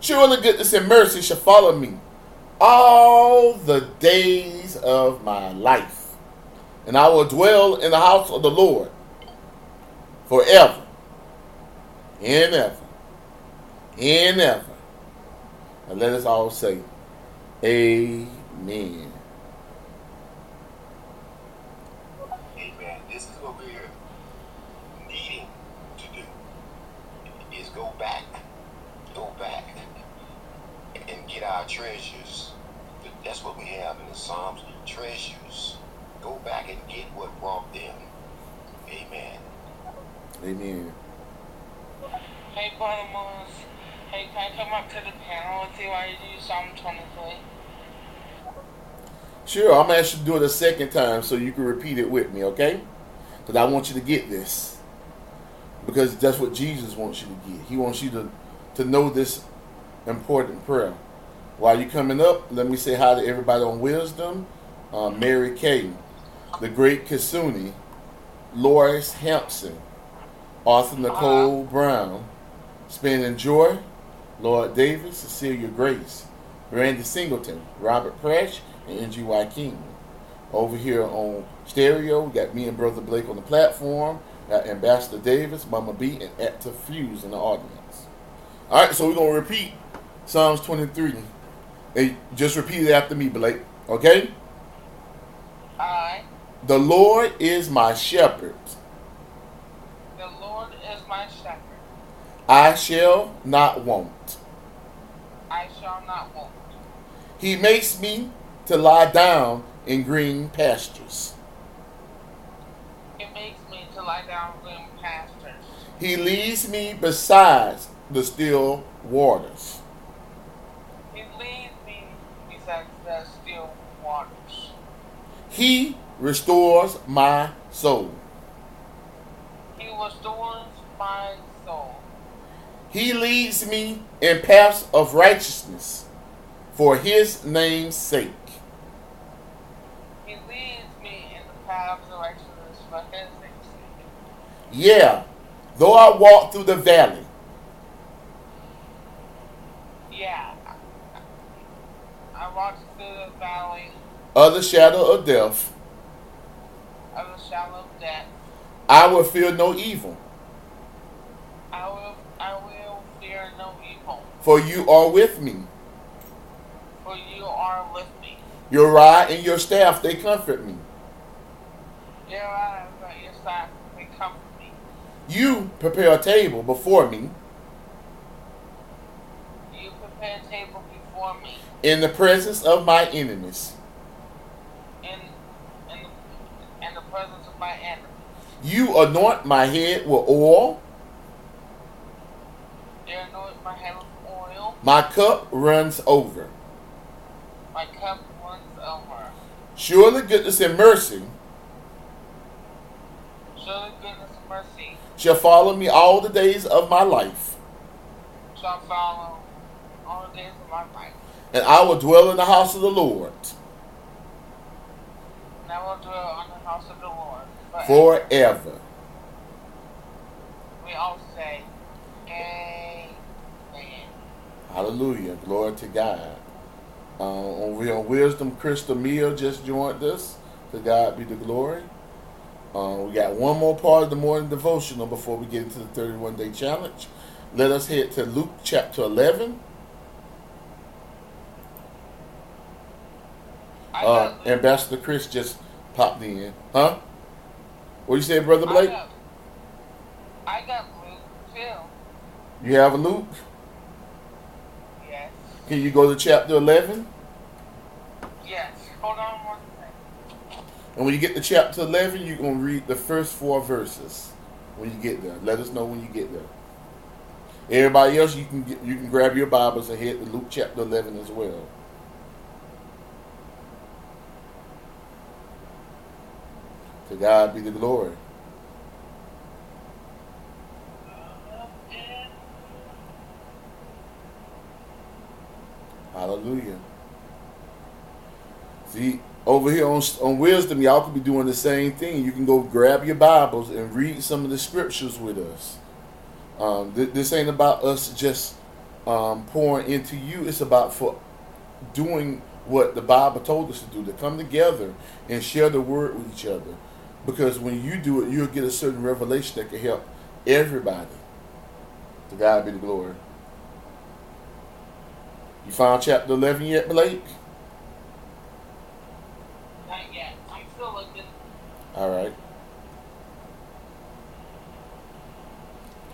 [0.00, 1.94] Surely goodness and mercy shall follow me
[2.60, 6.14] all the days of my life,
[6.86, 8.90] and I will dwell in the house of the Lord
[10.28, 10.82] forever
[12.22, 12.76] and ever
[13.98, 14.64] and ever.
[15.88, 16.78] And let us all say,
[17.64, 19.12] Amen.
[23.10, 23.90] This is what we're
[25.08, 25.46] needing
[25.96, 26.22] to do
[27.56, 28.22] is go back,
[29.14, 29.64] go back
[31.08, 32.52] and get our treasures.
[33.24, 35.76] That's what we have in the Psalms, treasures.
[36.22, 37.94] Go back and get what brought them.
[38.88, 39.38] Amen.
[40.44, 40.92] Amen.
[42.54, 43.50] Hey, Barnabas.
[44.10, 45.88] Hey, can I come up to the panel and you?
[45.88, 47.34] why you do Psalm 23?
[49.46, 51.98] Sure, I'm gonna ask you to do it a second time so you can repeat
[51.98, 52.80] it with me, okay?
[53.40, 54.78] Because I want you to get this.
[55.86, 57.66] Because that's what Jesus wants you to get.
[57.66, 58.30] He wants you to,
[58.74, 59.42] to know this
[60.06, 60.94] important prayer.
[61.58, 64.46] While you're coming up, let me say hi to everybody on Wisdom,
[64.92, 65.90] uh, Mary Kay,
[66.60, 67.72] the great Kasuni,
[68.54, 69.76] Loris Hampson,
[70.64, 72.24] Arthur Nicole Brown,
[72.86, 73.78] Spending Joy,
[74.40, 76.26] Lord Davis, Cecilia Grace,
[76.70, 79.82] Randy Singleton, Robert Prash, and NGY King.
[80.52, 85.18] Over here on stereo, we got me and Brother Blake on the platform, got Ambassador
[85.18, 88.06] Davis, Mama B, and Active Fuse in the audience.
[88.70, 89.72] All right, so we're going to repeat
[90.24, 91.14] Psalms 23.
[91.94, 94.30] Hey, just repeat it after me, Blake, okay?
[95.78, 96.22] I,
[96.66, 98.54] The Lord is my shepherd.
[100.18, 101.62] the Lord is my shepherd.
[102.48, 104.36] I shall not want.
[105.50, 106.52] I shall not want.
[107.38, 108.30] He makes me
[108.66, 111.34] to lie down in green pastures.
[113.18, 115.64] He makes me to lie down in green pastures.
[116.00, 117.78] He leads me beside
[118.10, 119.78] the still waters.
[121.14, 122.04] He leads me
[122.50, 123.70] beside the still
[124.04, 124.70] waters.
[125.58, 128.12] He restores my soul.
[129.76, 131.34] He restores my
[131.66, 131.96] soul.
[132.90, 136.04] He leads me in paths of righteousness
[136.74, 138.30] for his name's sake.
[140.26, 144.06] He leads me in the paths of righteousness for his name's sake.
[144.70, 145.24] Yeah,
[145.76, 147.24] though I walk through the valley
[150.12, 150.54] Yeah.
[152.32, 153.87] I walk through the valley
[154.38, 155.72] of the shadow of death,
[157.16, 158.26] of the shadow of death.
[158.88, 160.16] I will fear no evil,
[161.72, 165.56] I will I will fear no evil, for you are with me.
[167.04, 168.38] for you are with me.
[168.70, 170.76] Your rod and your staff, they comfort me.
[172.30, 174.70] Your eyes and your staff they comfort me.
[175.28, 177.30] You prepare a table before me
[179.74, 183.72] You prepare a table before me in the presence of my enemies.
[185.02, 185.10] in
[185.94, 188.04] in the, in the presence of my enemies.
[188.62, 190.80] You anoint my head with oil,
[193.06, 194.74] You anoint my head with oil.
[194.82, 196.48] my cup runs over.
[197.74, 199.30] My cup runs over.
[199.76, 201.22] Surely goodness and mercy
[203.56, 207.56] Surely goodness and mercy shall follow me all the days of my life,
[208.60, 209.38] shall follow
[210.06, 211.12] all the days of my life.
[211.52, 213.32] and I will dwell in the house of the Lord
[215.64, 217.46] And I will dwell on the house of the Lord
[217.86, 218.28] forever.
[218.28, 218.80] forever.
[220.84, 221.62] We all say,
[222.26, 223.08] Amen.
[224.74, 225.36] Hallelujah.
[225.46, 226.36] Glory to God.
[227.18, 230.36] Uh, over here on Wisdom, Crystal Meal just joined us.
[230.72, 231.82] To God be the glory.
[232.74, 235.86] Uh, we got one more part of the morning devotional before we get into the
[235.86, 237.06] 31 day challenge.
[237.54, 239.58] Let us head to Luke chapter 11.
[243.94, 245.56] Uh, Ambassador Chris just
[245.98, 246.54] popped in.
[246.72, 246.96] Huh?
[248.06, 248.90] What you say, Brother I Blake?
[248.90, 249.08] got,
[250.46, 251.20] I got Luke
[251.52, 252.66] too.
[252.68, 253.26] You have a Luke?
[255.10, 255.32] Yes.
[255.66, 257.04] Can you go to chapter 11?
[258.46, 258.70] Yes.
[259.00, 259.58] Hold on one
[260.48, 260.64] second.
[260.96, 264.30] And when you get to chapter 11, you're going to read the first four verses
[264.76, 265.36] when you get there.
[265.42, 266.46] Let us know when you get there.
[267.70, 270.82] Everybody else, you can get, you can grab your Bibles and head to Luke chapter
[270.82, 271.66] 11 as well.
[277.08, 278.12] To God be the glory.
[286.12, 286.78] Hallelujah.
[288.88, 292.24] See, over here on, on Wisdom, y'all could be doing the same thing.
[292.24, 295.78] You can go grab your Bibles and read some of the scriptures with us.
[296.58, 298.56] Um, th- this ain't about us just
[299.06, 300.46] um, pouring into you.
[300.46, 301.18] It's about for
[301.94, 304.94] doing what the Bible told us to do, to come together
[305.28, 306.74] and share the word with each other.
[307.26, 310.06] Because when you do it, you'll get a certain revelation that can help
[310.46, 311.08] everybody.
[312.30, 313.14] To God be the glory.
[315.66, 317.22] You found chapter 11 yet, Blake?
[319.86, 320.34] Not yet.
[320.50, 321.24] I'm still looking.
[321.94, 322.32] All right.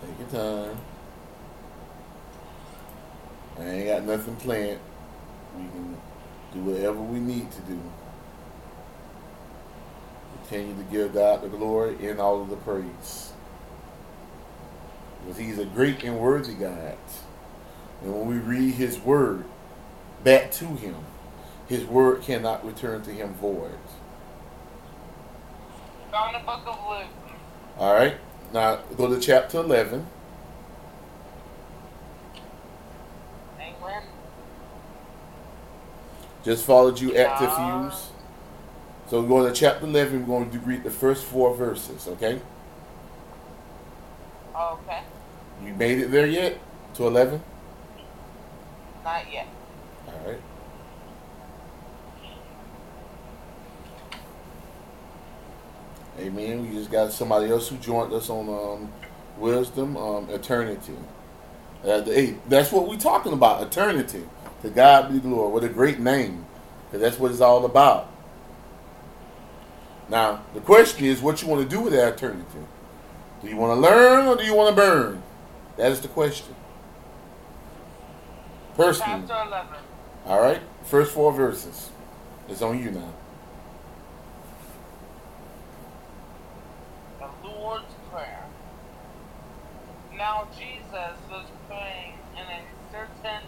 [0.01, 0.77] Take your time.
[3.57, 4.79] I ain't got nothing planned.
[5.57, 5.97] We can
[6.53, 7.79] do whatever we need to do.
[10.47, 13.31] Continue to give God the glory and all of the praise.
[15.21, 16.97] Because He's a great and worthy God.
[18.01, 19.45] And when we read His word
[20.23, 20.95] back to Him,
[21.67, 23.71] His word cannot return to Him void.
[26.11, 27.07] Found the book of Luke.
[27.79, 28.17] All right.
[28.53, 30.05] Now go to chapter 11.
[33.59, 34.03] Amen.
[36.43, 38.09] Just followed you active views.
[39.15, 40.27] So we're going to chapter 11.
[40.27, 42.41] We're going to read the first four verses, okay?
[44.53, 45.03] Okay.
[45.63, 46.59] You made it there yet?
[46.95, 47.41] To 11?
[49.05, 49.47] Not yet.
[50.05, 50.41] All right.
[56.19, 56.63] Amen.
[56.63, 58.91] We just got somebody else who joined us on um,
[59.37, 60.97] Wisdom um, Eternity.
[61.85, 64.23] Uh, the- hey, that's what we're talking about, eternity.
[64.63, 65.53] To God be the glory.
[65.53, 66.45] What a great name.
[66.87, 68.11] Because that's what it's all about.
[70.09, 72.45] Now, the question is what you want to do with that eternity.
[73.41, 75.23] Do you want to learn or do you want to burn?
[75.77, 76.55] That is the question.
[78.75, 79.23] Personally.
[79.27, 79.75] Chapter 11.
[80.25, 81.89] All right, first four verses.
[82.49, 83.13] It's on you now.
[87.19, 88.43] The Lord's Prayer.
[90.15, 93.41] Now Jesus was praying in a certain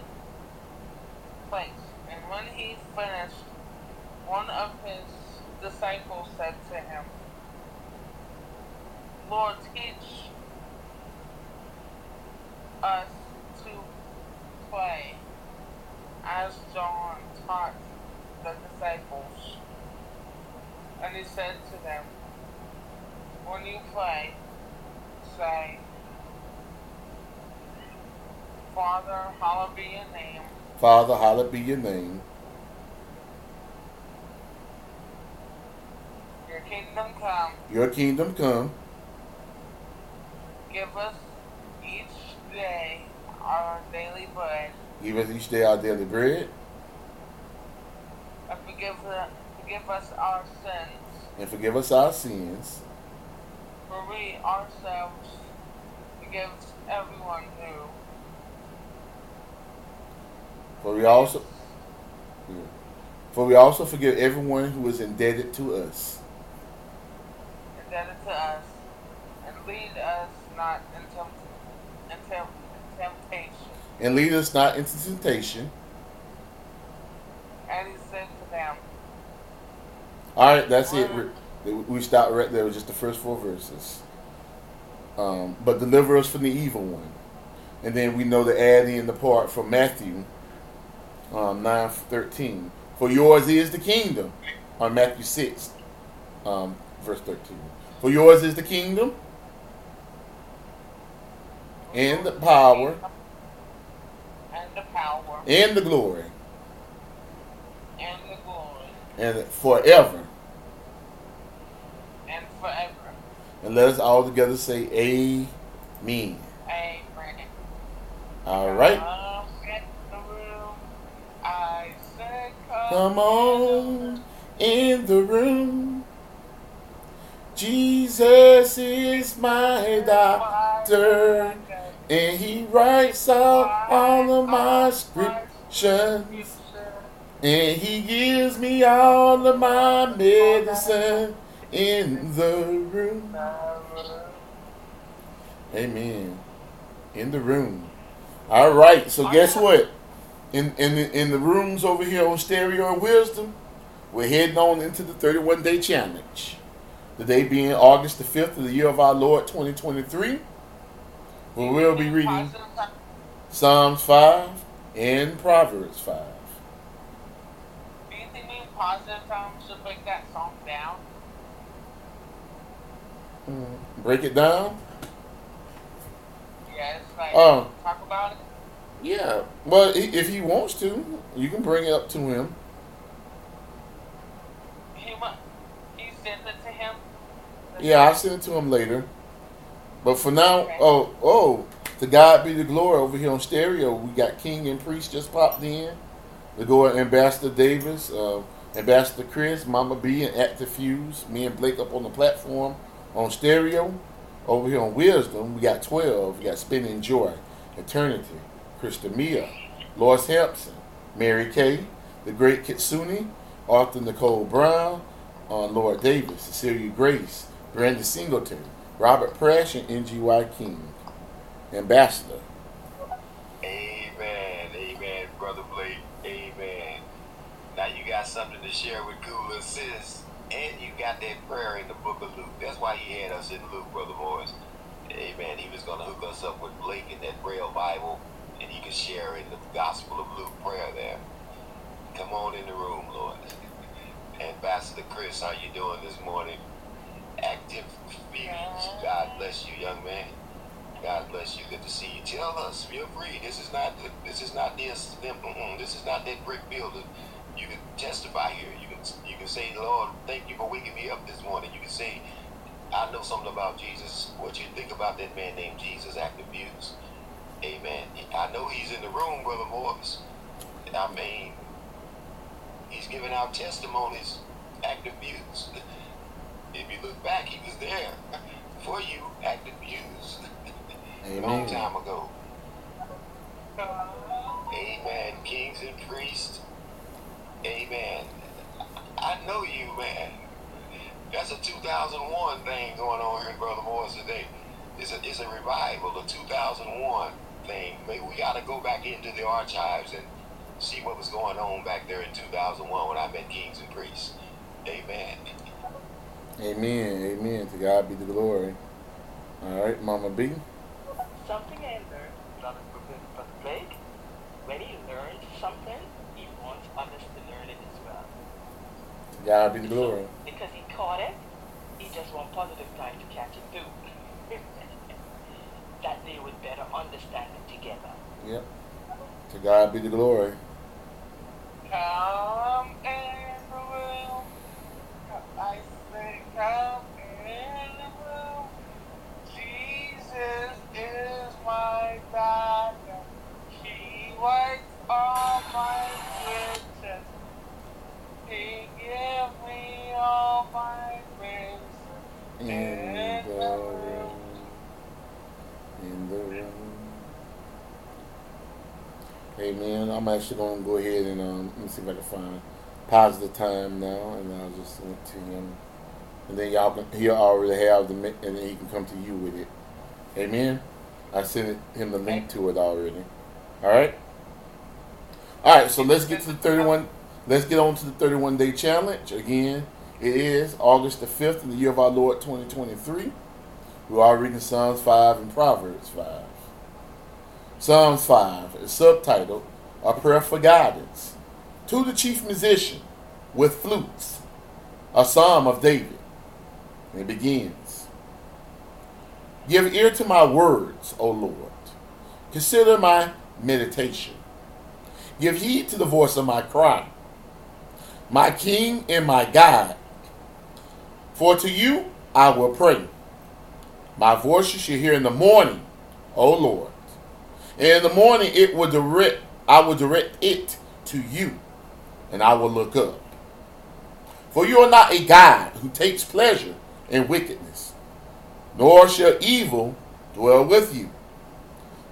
[1.50, 1.70] place,
[2.10, 3.44] and when he finished,
[4.28, 5.04] one of his
[5.62, 7.04] disciples said to him,
[9.30, 10.30] Lord, teach
[12.84, 13.08] us
[13.64, 13.70] to
[14.72, 15.16] pray
[16.24, 17.74] as John taught
[18.44, 19.58] the disciples.
[21.04, 22.04] And he said to them,
[23.46, 24.34] when you pray,
[25.38, 25.80] say,
[28.74, 30.42] Father, hallowed be your name.
[30.80, 32.22] Father, hallowed be your name.
[36.58, 37.52] Your kingdom come.
[37.72, 38.72] Your kingdom come.
[40.74, 41.16] Give us
[41.86, 43.02] each day
[43.42, 44.72] our daily bread.
[45.04, 46.50] Give us each day our daily bread.
[48.50, 49.28] And forgive, the,
[49.62, 51.28] forgive us our sins.
[51.38, 52.82] And forgive us our sins.
[53.88, 55.28] For we ourselves
[56.24, 56.50] forgive
[56.90, 57.88] everyone who
[60.82, 61.44] For we also
[63.32, 66.20] for we also forgive everyone who is indebted to us.
[67.98, 68.64] Indebted to us.
[69.48, 72.48] And lead us not into, into
[73.00, 73.54] temptation.
[74.00, 75.72] And lead us not into temptation.
[77.70, 78.76] And he said to them,
[80.36, 81.14] All right, that's it.
[81.14, 81.30] We're-
[81.66, 84.02] We stopped right there with just the first four verses.
[85.18, 87.12] Um, but deliver us from the evil one.
[87.84, 90.24] And then we know the add in the part from Matthew
[91.34, 92.72] um, 9 13.
[92.98, 94.32] For yours is the kingdom.
[94.80, 95.72] On Matthew 6,
[96.46, 97.58] um, verse 13.
[98.02, 99.14] For yours is the kingdom
[101.94, 102.96] and the power
[104.54, 106.26] and the power and the glory
[108.00, 110.28] and the glory and forever.
[112.30, 112.94] and forever.
[113.64, 116.38] And let us all together say Amen.
[116.68, 117.48] Amen.
[118.46, 119.00] All right.
[119.00, 119.82] Come in
[120.12, 120.76] the room.
[121.44, 124.24] I said, come, Come on
[124.60, 125.97] in the room.
[127.58, 131.56] Jesus is my doctor,
[132.08, 136.24] and he writes out all of my scriptures,
[137.42, 141.34] and he gives me all of my medicine
[141.72, 143.36] in the room.
[145.74, 146.38] Amen.
[147.16, 147.90] In the room.
[148.52, 149.10] All right.
[149.10, 149.90] So guess what?
[150.54, 153.56] In in the, in the rooms over here on Stereo Wisdom,
[154.14, 156.58] we're heading on into the 31 day challenge.
[157.18, 160.40] The day being August the 5th of the year of our Lord 2023.
[161.56, 162.52] We will be reading
[163.50, 164.50] Psalms 5
[164.96, 166.16] and Proverbs 5.
[168.12, 170.98] Do you think me positive time should break that song down?
[173.50, 174.02] Mm-hmm.
[174.04, 174.78] Break it down?
[176.76, 177.72] Yeah, it's like Oh.
[177.82, 178.38] talk about it.
[179.02, 179.44] Yeah.
[179.66, 181.04] Well, if he wants to,
[181.36, 182.54] you can bring it up to him.
[184.96, 185.16] He
[185.98, 186.96] he sent it to him.
[187.80, 189.04] Yeah, I'll send it to him later.
[190.04, 191.66] But for now, oh, oh,
[192.00, 193.94] to God be the glory over here on stereo.
[193.94, 195.96] We got King and Priest just popped in.
[196.58, 198.12] The go Ambassador Davis.
[198.12, 198.42] Uh,
[198.76, 201.28] Ambassador Chris, Mama B, and Active Fuse.
[201.30, 202.76] Me and Blake up on the platform
[203.16, 203.94] on stereo.
[204.48, 206.40] Over here on Wisdom, we got 12.
[206.40, 207.34] We got Spinning Joy,
[207.76, 208.40] Eternity,
[208.82, 209.50] Krista Mia,
[209.98, 210.74] Lois Hampson,
[211.16, 211.86] Mary Kay,
[212.24, 213.32] The Great Kitsune,
[213.68, 215.02] Arthur Nicole Brown,
[215.50, 218.64] uh, Lord Davis, Cecilia Grace, Brandon Singleton,
[218.98, 220.94] Robert Prash, and NGY King.
[221.74, 222.40] Ambassador.
[223.64, 224.70] Amen.
[224.74, 225.98] Amen, Brother Blake.
[226.26, 227.02] Amen.
[227.76, 230.24] Now you got something to share with Cooler Sis.
[230.50, 232.50] And you got that prayer in the book of Luke.
[232.62, 234.54] That's why he had us in Luke, Brother Morris.
[235.12, 235.58] Amen.
[235.58, 238.20] He was going to hook us up with Blake in that Braille Bible,
[238.62, 241.18] and he could share in the Gospel of Luke prayer there.
[242.16, 243.38] Come on in the room, Lord.
[244.42, 246.58] Ambassador Chris, how you doing this morning?
[247.44, 247.86] Active
[248.32, 248.90] Phoenix.
[249.02, 250.28] God bless you, young man.
[251.04, 251.64] God bless you.
[251.70, 252.22] Good to see you.
[252.26, 252.86] Tell us.
[252.86, 253.40] Feel free.
[253.44, 253.94] This is not.
[254.26, 255.16] This is not this.
[255.22, 255.38] Them,
[255.78, 257.04] this is not that brick building.
[257.58, 258.70] You can testify here.
[258.82, 259.00] You can.
[259.30, 261.72] You can say, Lord, thank you for waking me up this morning.
[261.74, 262.22] You can say,
[262.94, 264.32] I know something about Jesus.
[264.40, 266.18] What you think about that man named Jesus?
[266.18, 266.94] Active views.
[267.64, 268.08] Amen.
[268.36, 270.20] I know he's in the room, brother Morris.
[270.94, 271.54] I mean,
[272.90, 274.38] he's giving out testimonies.
[274.84, 275.70] Active views.
[276.78, 278.12] If you look back, he was there
[278.84, 279.24] for you.
[279.44, 280.38] Active views.
[281.26, 282.30] A long time ago.
[284.74, 285.34] Amen.
[285.44, 286.62] Kings and priests.
[287.66, 288.26] Amen.
[289.18, 290.32] I know you, man.
[291.34, 294.46] That's a 2001 thing going on here in Brother Morris today.
[295.00, 297.32] It's a, it's a revival, a 2001
[297.66, 297.98] thing.
[298.08, 300.24] Maybe we got to go back into the archives and
[300.80, 304.34] see what was going on back there in 2001 when I met Kings and Priests.
[304.88, 305.38] Amen.
[306.60, 307.22] Amen.
[307.22, 307.68] Amen.
[307.68, 308.74] To God be the glory.
[309.64, 310.52] All right, Mama B.
[311.48, 312.80] Something I learned, Brother
[313.36, 313.94] Brother Blake,
[314.66, 316.02] when he learns something,
[316.36, 318.26] he wants others to learn it as well.
[319.34, 320.26] To God be the glory.
[320.46, 321.36] Because he caught it,
[322.00, 324.56] he just want positive time to catch it too.
[326.04, 328.14] that they would better understand it together.
[328.48, 328.64] Yep.
[329.52, 330.54] To God be the glory.
[331.92, 333.38] Come the.
[335.60, 335.80] I
[339.56, 342.20] Jesus is my.
[343.84, 346.08] He wipes all my.
[348.48, 351.22] He gives me all my.
[352.60, 352.68] In
[353.48, 354.32] the room.
[356.02, 356.74] In the room.
[359.60, 360.10] Amen.
[360.10, 362.62] I'm actually going to go ahead and um, let me see if I can find
[363.08, 365.76] positive time now, and I'll just it to him.
[366.50, 369.34] And then y'all can, he'll already have the, and then he can come to you
[369.36, 369.68] with it.
[370.38, 370.80] Amen.
[371.34, 373.24] I sent him the link to it already.
[373.84, 374.16] All right.
[375.64, 375.92] All right.
[375.92, 377.08] So let's get to the 31.
[377.48, 379.86] Let's get on to the 31 day challenge again.
[380.20, 383.32] It is August the 5th in the year of our Lord 2023.
[384.10, 386.44] We are reading Psalms 5 and Proverbs 5.
[387.80, 389.64] Psalms 5 is subtitled
[390.04, 391.36] A Prayer for Guidance.
[391.88, 393.02] To the chief musician
[393.54, 394.40] with flutes,
[395.14, 396.18] a psalm of David.
[397.14, 398.08] And it begins
[399.68, 401.72] Give ear to my words, O Lord.
[402.52, 403.32] Consider my
[403.62, 404.34] meditation.
[405.40, 407.08] Give heed to the voice of my cry,
[408.30, 409.96] my King and my God.
[411.34, 413.04] For to you I will pray.
[414.18, 415.82] My voice you shall hear in the morning,
[416.36, 416.92] O Lord.
[417.78, 421.60] And in the morning it will direct I will direct it to you,
[422.32, 423.22] and I will look up.
[424.52, 426.74] For you are not a God who takes pleasure
[427.10, 427.94] in wickedness,
[428.78, 429.96] nor shall evil
[430.34, 431.10] dwell with you.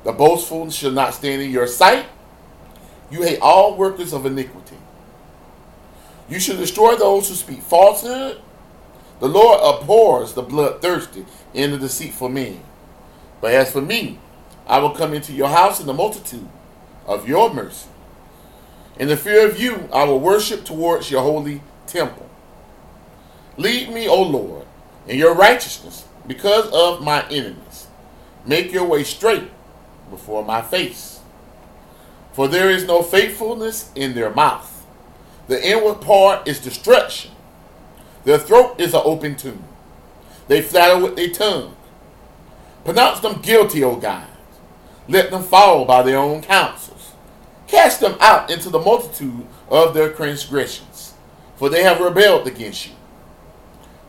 [0.04, 2.06] The boastful shall not stand in your sight.
[3.10, 4.78] You hate all workers of iniquity.
[6.30, 8.42] You shall destroy those who speak falsehood.
[9.20, 12.62] The Lord abhors the bloodthirsty and the deceitful men.
[13.42, 14.20] But as for me,
[14.68, 16.48] I will come into your house in the multitude
[17.06, 17.88] of your mercy.
[18.98, 22.30] In the fear of you, I will worship towards your holy temple.
[23.58, 24.65] Lead me, O Lord,
[25.08, 27.88] in your righteousness because of my enemies.
[28.46, 29.50] Make your way straight
[30.10, 31.20] before my face.
[32.34, 34.86] For there is no faithfulness in their mouth.
[35.48, 37.32] The inward part is destruction.
[38.24, 39.64] Their throat is an open tomb.
[40.48, 41.76] They flatter with their tongue.
[42.84, 44.28] Pronounce them guilty, O God.
[45.08, 47.14] Let them fall by their own counsels.
[47.68, 51.14] Cast them out into the multitude of their transgressions,
[51.56, 52.95] for they have rebelled against you.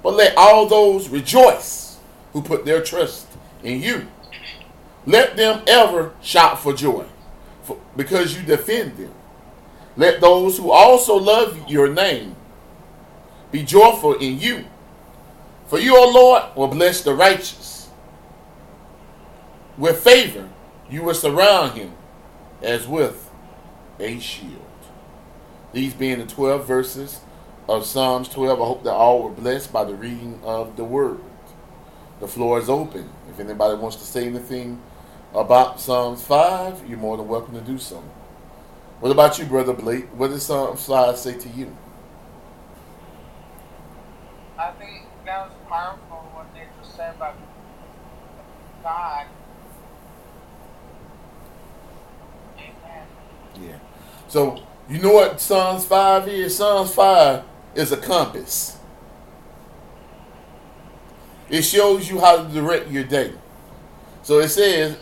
[0.06, 1.98] But let all those rejoice
[2.32, 3.26] who put their trust
[3.64, 4.06] in you.
[5.04, 7.06] Let them ever shout for joy,
[7.64, 9.12] for, because you defend them.
[9.96, 12.36] Let those who also love your name
[13.50, 14.66] be joyful in you.
[15.66, 17.88] For you, O Lord, will bless the righteous.
[19.76, 20.48] With favor,
[20.88, 21.94] you will surround him
[22.62, 23.28] as with
[23.98, 24.62] a shield.
[25.72, 27.22] These being the 12 verses
[27.68, 28.60] of Psalms 12.
[28.60, 31.20] I hope that all were blessed by the reading of the word.
[32.20, 33.10] The floor is open.
[33.30, 34.80] If anybody wants to say anything
[35.34, 38.02] about Psalms 5, you're more than welcome to do so.
[39.00, 40.06] What about you, Brother Blake?
[40.16, 41.76] What does Psalms 5 say to you?
[44.58, 47.34] I think that was powerful what they just said about
[48.82, 49.26] God.
[52.56, 53.06] Amen.
[53.60, 53.78] Yeah.
[54.28, 56.56] So, you know what Psalms 5 is?
[56.56, 57.42] Psalms 5
[57.76, 58.78] is a compass.
[61.48, 63.32] It shows you how to direct your day.
[64.22, 64.98] So it says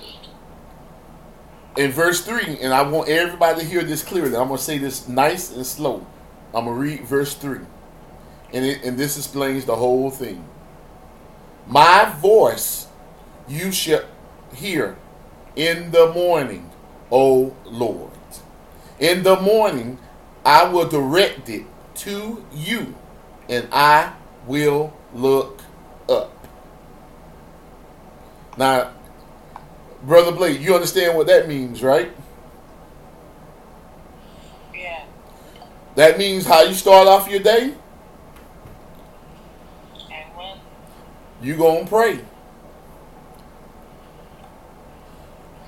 [1.76, 4.36] in verse 3, and I want everybody to hear this clearly.
[4.36, 6.06] I'm going to say this nice and slow.
[6.54, 7.58] I'm going to read verse 3.
[8.52, 10.44] And, it, and this explains the whole thing.
[11.66, 12.88] My voice
[13.48, 14.04] you shall
[14.54, 14.96] hear
[15.56, 16.70] in the morning,
[17.10, 18.10] O Lord.
[18.98, 19.98] In the morning
[20.44, 21.64] I will direct it
[21.96, 22.94] to you,
[23.48, 24.12] and I
[24.46, 25.62] will look
[26.08, 26.30] up.
[28.56, 28.92] Now,
[30.02, 32.12] Brother Blake, you understand what that means, right?
[34.74, 35.04] Yeah.
[35.96, 37.74] That means how you start off your day,
[40.10, 40.58] And when
[41.42, 42.20] you going to pray.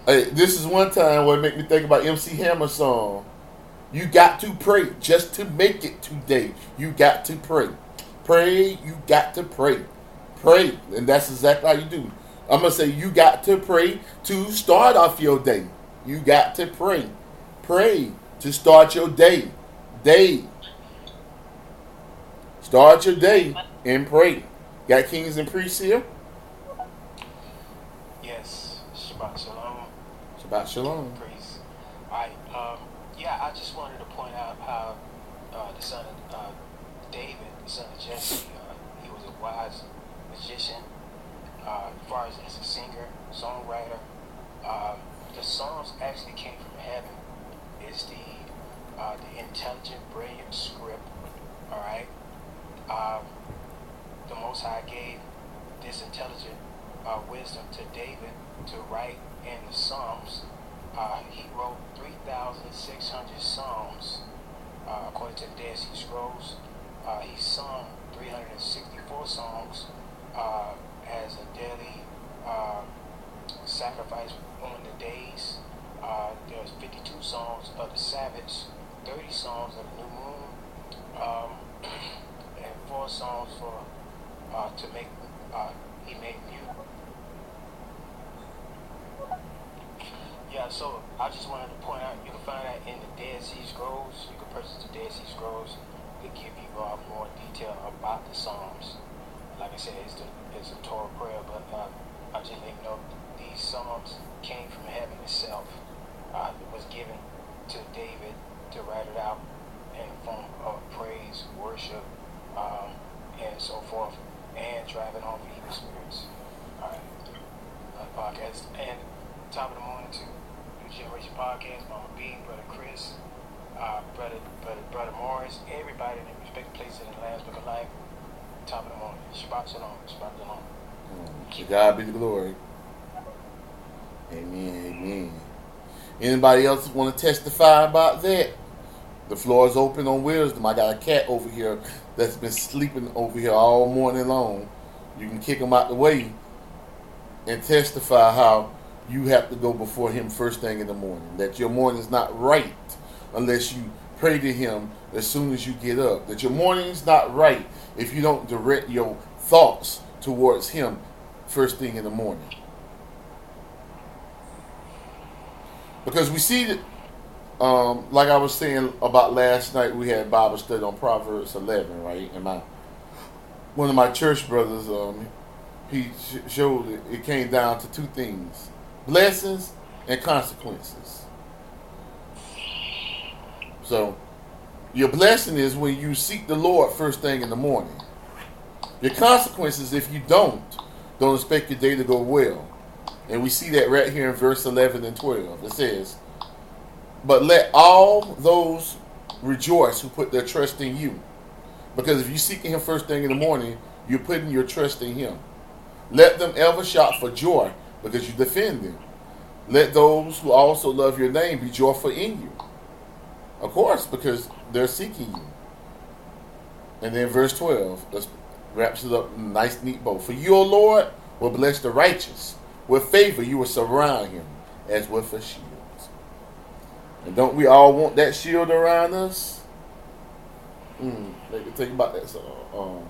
[0.07, 3.26] Hey, this is one time where it make me think about MC Hammer song.
[3.93, 6.53] You got to pray just to make it today.
[6.77, 7.69] You got to pray.
[8.25, 9.81] Pray, you got to pray.
[10.37, 10.79] Pray.
[10.95, 12.11] And that's exactly how you do.
[12.51, 15.67] I'm going to say you got to pray to start off your day.
[16.05, 17.09] You got to pray.
[17.63, 19.51] Pray to start your day.
[20.05, 20.45] Day.
[22.61, 24.43] Start your day and pray.
[24.89, 26.03] Got kings and priests here?
[28.23, 29.87] Yes, Shabbat Shalom,
[30.43, 31.13] Shabbat shalom.
[33.27, 34.95] Yeah, I just wanted to point out how
[35.53, 36.51] uh, the son of uh,
[37.11, 38.73] David, the son of Jesse, uh,
[39.03, 39.83] he was a wise
[40.31, 40.85] magician.
[41.67, 43.99] Uh, as far as as a singer, songwriter,
[44.65, 44.95] uh,
[45.35, 47.11] the songs actually came from heaven.
[47.81, 48.27] It's the
[48.97, 51.09] uh, the intelligent, brilliant script.
[51.73, 52.07] All right.
[52.89, 53.27] Um,
[54.29, 55.19] the Most High gave
[55.83, 56.55] this intelligent
[57.29, 58.31] wisdom to David
[58.69, 60.43] to write in the Psalms.
[60.97, 64.21] Uh, he wrote 3,600 Psalms
[64.89, 66.57] uh, according to the Dead Sea Scrolls.
[67.07, 69.87] Uh, he sung 364 songs
[70.35, 70.73] uh,
[71.07, 72.01] as a daily
[72.47, 72.81] uh,
[73.67, 74.33] sacrifice
[74.63, 75.59] on the days.
[76.03, 78.65] Uh, there's 52 songs of the Sabbath,
[79.05, 80.49] 30 songs of the new moon,
[81.21, 81.51] um,
[82.57, 83.83] and four songs for
[84.77, 85.07] to make
[86.07, 86.66] he made mute.
[90.53, 93.43] Yeah, so I just wanted to point out you can find that in the Dead
[93.43, 94.29] Sea Scrolls.
[94.31, 95.77] You can purchase the Dead Sea Scrolls.
[96.23, 98.95] They give you uh, more detail about the Psalms.
[99.59, 100.25] Like I said, it's the
[100.57, 101.89] it's a Torah prayer, but uh,
[102.33, 102.99] I just think you know
[103.39, 105.67] these Psalms came from heaven itself.
[106.33, 107.19] Uh, it was given
[107.69, 108.35] to David
[108.73, 109.41] to write it out
[109.95, 112.05] in the form of praise, worship,
[112.57, 112.95] um,
[113.43, 114.15] and so forth,
[114.57, 116.27] and driving off evil spirits.
[116.81, 117.01] All right,
[117.99, 118.99] uh, podcast and
[119.57, 120.21] top of the morning to
[120.85, 123.15] New Generation Podcast, Mama B, Brother Chris,
[123.81, 127.65] uh, Brother Brother Brother Morris, everybody in their respective places in the last book of
[127.65, 127.87] life.
[128.67, 130.59] Top of the morning, Shabbat Shalom, Shabbat Shalom.
[131.53, 132.55] To God be the glory.
[134.31, 134.93] Amen.
[134.93, 135.33] Amen.
[136.21, 138.51] Anybody else want to testify about that?
[139.31, 140.67] The floor is open on wisdom.
[140.67, 141.79] I got a cat over here
[142.19, 144.69] that's been sleeping over here all morning long.
[145.19, 146.31] You can kick him out the way
[147.47, 148.76] and testify how
[149.09, 151.37] you have to go before him first thing in the morning.
[151.37, 152.75] That your morning is not right
[153.35, 156.27] unless you pray to him as soon as you get up.
[156.29, 160.99] That your morning is not right if you don't direct your thoughts towards him
[161.47, 162.49] first thing in the morning.
[166.05, 170.57] Because we see that, um, like I was saying about last night, we had Bible
[170.57, 172.31] study on Proverbs 11, right?
[172.33, 172.63] And my
[173.75, 175.29] one of my church brothers, um,
[175.91, 176.09] he
[176.49, 178.71] showed it, it came down to two things:
[179.07, 179.73] blessings
[180.09, 181.25] and consequences.
[183.85, 184.17] So,
[184.95, 188.01] your blessing is when you seek the Lord first thing in the morning.
[189.01, 190.63] Your consequences, if you don't,
[191.21, 192.69] don't expect your day to go well.
[193.29, 195.65] And we see that right here in verse 11 and 12.
[195.65, 196.17] It says,
[197.25, 198.97] But let all those
[199.43, 201.21] rejoice who put their trust in you.
[201.95, 203.79] Because if you're seeking Him first thing in the morning,
[204.09, 205.39] you're putting your trust in Him.
[206.11, 207.73] Let them ever shout for joy
[208.03, 208.99] because you defend them.
[209.69, 212.53] Let those who also love your name be joyful in you.
[213.61, 215.47] Of course, because they're seeking you.
[217.03, 218.29] And then verse 12 let's
[218.75, 220.19] wraps it up nice, neat bow.
[220.19, 221.07] For you, O Lord,
[221.41, 222.57] will bless the righteous.
[222.87, 224.45] With favor, you will surround him
[224.89, 225.65] as with a shield.
[227.25, 229.63] And don't we all want that shield around us?
[231.03, 232.53] Mm, me think about that song.
[232.75, 233.09] Um,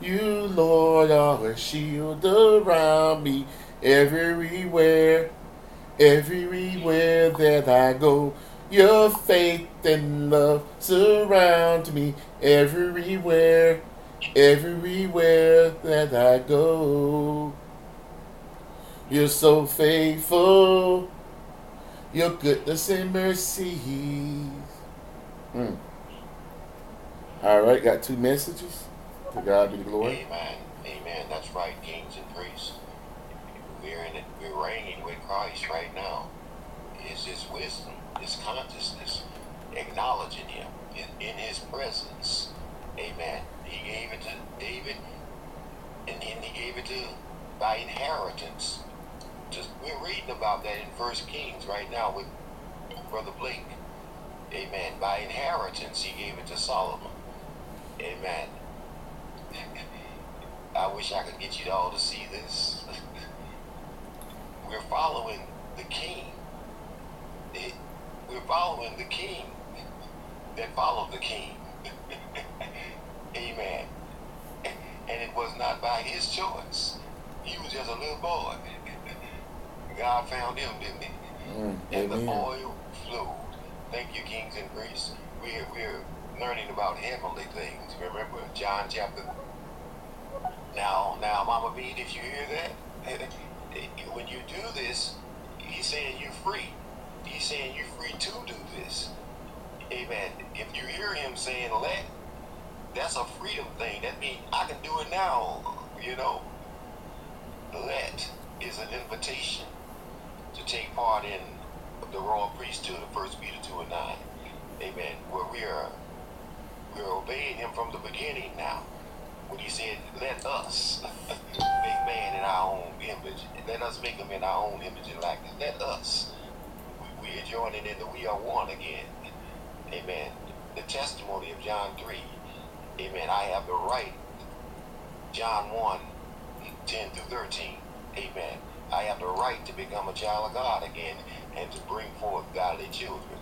[0.00, 3.46] you, Lord, are a shield around me
[3.84, 5.30] everywhere,
[6.00, 8.34] everywhere that I go.
[8.70, 13.82] Your faith and love surround me everywhere,
[14.34, 17.52] everywhere that I go.
[19.10, 21.10] You're so faithful,
[22.12, 24.48] your goodness and mercy.
[25.54, 25.76] Mm.
[27.42, 28.84] All right, got two messages.
[29.34, 30.26] To God be the glory.
[30.26, 30.56] Amen.
[30.86, 31.26] Amen.
[31.28, 32.73] That's right, kings and priests.
[33.84, 34.24] We're in it.
[34.40, 36.30] We're reigning with Christ right now.
[37.04, 39.22] It's His wisdom, His consciousness,
[39.76, 42.48] acknowledging Him in, in His presence.
[42.98, 43.42] Amen.
[43.64, 44.96] He gave it to David,
[46.08, 47.08] and then He gave it to
[47.60, 48.78] by inheritance.
[49.50, 52.26] Just we're reading about that in First Kings right now with
[53.10, 53.66] Brother Blake.
[54.50, 54.94] Amen.
[54.98, 57.10] By inheritance, He gave it to Solomon.
[58.00, 58.48] Amen.
[60.74, 62.82] I wish I could get you all to see this.
[64.68, 65.40] We're following
[65.76, 66.24] the king.
[67.54, 67.74] It-
[68.28, 69.46] We're following the king
[70.56, 71.56] that followed the king.
[73.36, 73.86] Amen.
[74.64, 76.96] And it was not by his choice.
[77.42, 78.54] He was just a little boy.
[79.98, 81.10] God found him, didn't he?
[81.52, 82.74] Mm, and the oil
[83.06, 83.36] flowed.
[83.92, 85.12] Thank you, kings and priests.
[85.42, 86.00] We're, we're
[86.40, 87.94] learning about heavenly things.
[88.00, 89.22] Remember John chapter.
[90.74, 92.46] Now, now, Mama Bean, if you hear
[93.06, 93.20] that,
[94.12, 95.14] when you do this,
[95.58, 96.70] he's saying you're free.
[97.24, 99.10] He's saying you're free to do this.
[99.90, 100.30] Amen.
[100.54, 102.04] If you hear him saying let,
[102.94, 104.02] that's a freedom thing.
[104.02, 105.78] That means I can do it now.
[106.02, 106.42] You know,
[107.72, 109.66] let is an invitation
[110.54, 111.40] to take part in
[112.12, 114.16] the royal priesthood of First Peter two and nine.
[114.80, 115.16] Amen.
[115.30, 115.90] Where we are
[116.94, 118.84] we're obeying him from the beginning now.
[119.48, 123.42] When he said, Let us make man in our own image.
[123.56, 125.52] and Let us make him in our own image and likeness.
[125.60, 126.32] Let us.
[127.00, 129.06] We, we are joining in that we are one again.
[129.92, 130.32] Amen.
[130.76, 132.16] The testimony of John 3.
[133.00, 133.28] Amen.
[133.30, 134.14] I have the right.
[135.32, 136.00] John 1,
[136.86, 137.76] 10 through 13.
[138.16, 138.58] Amen.
[138.92, 141.16] I have the right to become a child of God again
[141.56, 143.38] and to bring forth godly children.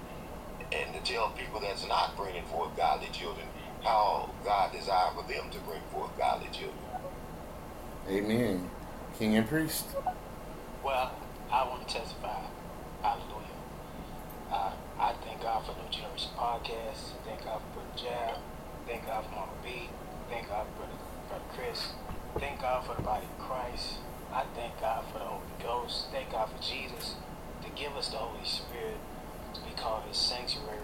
[0.72, 3.46] And to tell people that's not bringing forth godly children
[3.82, 6.78] how God desires for them to bring forth godly children.
[8.08, 8.70] Amen.
[9.18, 9.86] King and priest.
[10.84, 11.12] Well,
[11.50, 12.40] I want to testify.
[13.02, 13.46] Hallelujah.
[14.50, 17.12] Uh, I thank God for New Generation Podcast.
[17.24, 18.38] Thank God for Brother Jab.
[18.86, 19.88] Thank God for Mama B.
[20.28, 21.92] Thank God for Brother, Brother Chris.
[22.38, 23.98] Thank God for the body of Christ.
[24.32, 26.06] I thank God for the Holy Ghost.
[26.10, 27.16] Thank God for Jesus
[27.62, 28.96] to give us the Holy Spirit
[29.54, 30.78] to be called His sanctuary.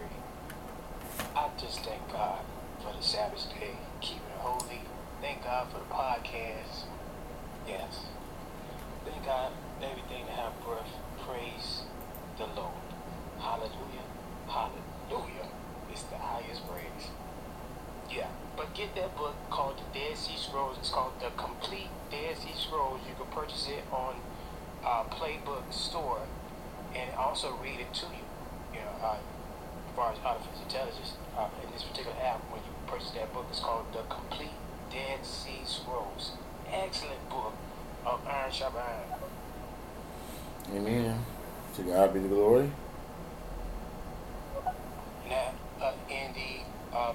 [1.35, 2.41] I just thank God
[2.89, 4.80] for the Sabbath day, keeping it holy.
[5.20, 6.89] Thank God for the podcast.
[7.66, 8.07] Yes.
[9.05, 10.89] Thank God everything to have breath.
[11.26, 11.82] Praise
[12.39, 12.80] the Lord.
[13.39, 14.07] Hallelujah.
[14.47, 15.49] Hallelujah.
[15.91, 17.11] It's the highest praise.
[18.11, 18.28] Yeah.
[18.57, 20.76] But get that book called The Dead Sea Scrolls.
[20.78, 23.01] It's called The Complete Dead Sea Scrolls.
[23.09, 24.16] You can purchase it on
[24.84, 26.22] uh, Playbook Store
[26.95, 28.24] and also read it to you.
[28.72, 32.78] You know, uh, as far as artificial intelligence, uh, in this particular app, when you
[32.89, 34.57] purchase that book, it's called The Complete
[34.91, 36.32] Dead Sea Scrolls.
[36.72, 37.53] Excellent book
[38.07, 39.20] of Iron Sharp Iron.
[40.74, 41.24] Amen.
[41.76, 42.70] To God be the glory.
[45.28, 47.12] Now, uh, in the uh,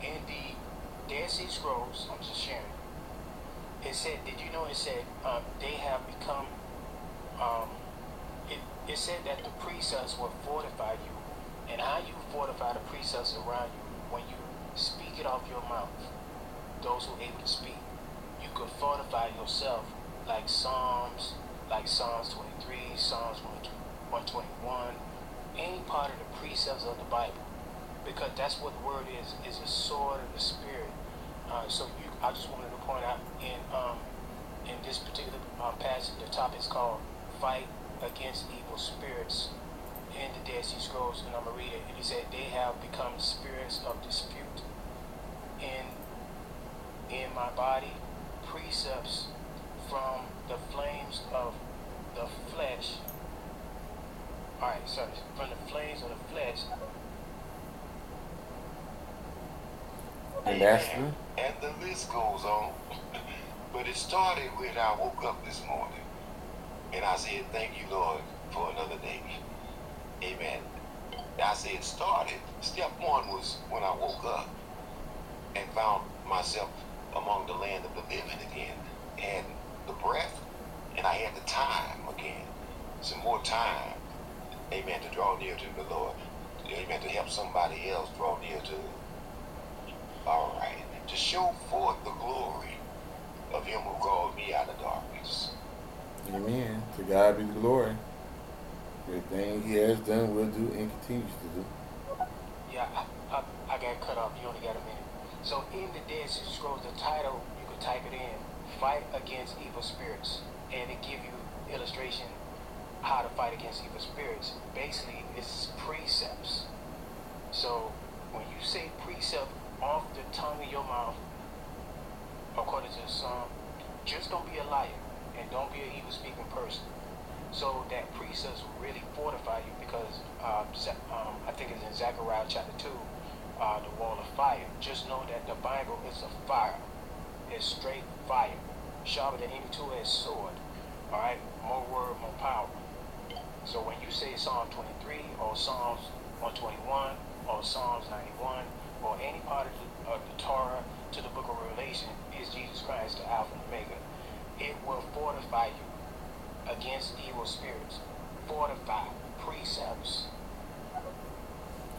[0.00, 2.62] in the Dead Sea Scrolls, I'm just sharing.
[3.84, 6.46] It said, did you know it said uh, they have become?
[7.40, 7.68] Um,
[8.48, 8.58] it,
[8.90, 13.70] it said that the precepts will fortify you, and how you fortify the precepts around
[13.74, 13.81] you you
[14.74, 15.88] speak it off your mouth.
[16.82, 17.76] Those who are able to speak,
[18.42, 19.84] you could fortify yourself
[20.26, 21.34] like Psalms,
[21.70, 23.38] like Psalms 23, Psalms
[24.10, 24.94] 121,
[25.58, 27.44] any part of the precepts of the Bible,
[28.04, 30.90] because that's what the word is, is a sword of the spirit.
[31.50, 33.98] Uh, so you, I just wanted to point out in um,
[34.64, 37.00] in this particular uh, passage, the topic is called
[37.40, 37.66] "Fight
[38.00, 39.48] Against Evil Spirits"
[40.14, 41.82] in the Dead Sea Scrolls, and I'm gonna read it.
[41.88, 44.62] And he said they have become spirits of dispute
[45.60, 45.86] in
[47.14, 47.92] in my body
[48.46, 49.26] precepts
[49.88, 51.54] from the flames of
[52.14, 52.96] the flesh.
[54.60, 56.62] Alright, sorry, from the flames of the flesh.
[60.44, 61.14] And that's Amen.
[61.38, 62.72] And the list goes on.
[63.72, 66.00] but it started when I woke up this morning.
[66.92, 69.22] And I said, Thank you, Lord, for another day.
[70.22, 70.60] Amen.
[71.42, 72.38] I said, it started.
[72.60, 74.48] Step one was when I woke up
[75.56, 76.70] and found myself
[77.16, 78.76] among the land of the living again.
[79.18, 79.46] And
[79.86, 80.40] the breath,
[80.96, 82.46] and I had the time again.
[83.00, 83.94] Some more time.
[84.72, 85.00] Amen.
[85.02, 86.14] To draw near to the Lord.
[86.68, 87.00] Amen.
[87.00, 88.74] To help somebody else draw near to
[90.26, 90.84] all right.
[91.08, 92.76] To show forth the glory
[93.52, 95.50] of him who called me out of darkness.
[96.32, 96.82] Amen.
[96.96, 97.96] To God be the glory.
[99.08, 101.64] Everything he has done, will do, and continues to do.
[102.72, 104.32] Yeah, I, I, I got cut off.
[104.40, 105.06] You only got a minute.
[105.42, 108.38] So in the Dead Sea Scrolls, the title, you could type it in,
[108.80, 110.40] Fight Against Evil Spirits.
[110.72, 112.26] And it give you illustration
[113.02, 114.52] how to fight against evil spirits.
[114.74, 116.64] Basically, it's precepts.
[117.50, 117.92] So
[118.32, 119.50] when you say precept
[119.82, 121.16] off the tongue of your mouth,
[122.56, 123.48] according to the psalm,
[124.04, 124.88] just don't be a liar
[125.38, 126.82] and don't be an evil speaking person.
[127.52, 130.64] So that precepts will really fortify you because uh,
[131.12, 132.88] um, I think it's in Zechariah chapter 2,
[133.60, 134.64] uh, the wall of fire.
[134.80, 136.80] Just know that the Bible is a fire.
[137.50, 138.56] It's straight fire.
[139.04, 140.54] Sharper than any two-edged sword.
[141.12, 141.38] Alright?
[141.62, 142.68] More word, more power.
[143.66, 146.08] So when you say Psalm 23 or Psalms
[146.40, 148.64] 121 or Psalms 91
[149.04, 150.82] or any part of the, of the Torah
[151.12, 152.08] to the book of Revelation
[152.40, 154.00] is Jesus Christ, the Alpha and Omega.
[154.58, 155.91] It will fortify you
[156.68, 157.98] against evil spirits.
[158.46, 159.08] Fortify
[159.38, 160.24] precepts.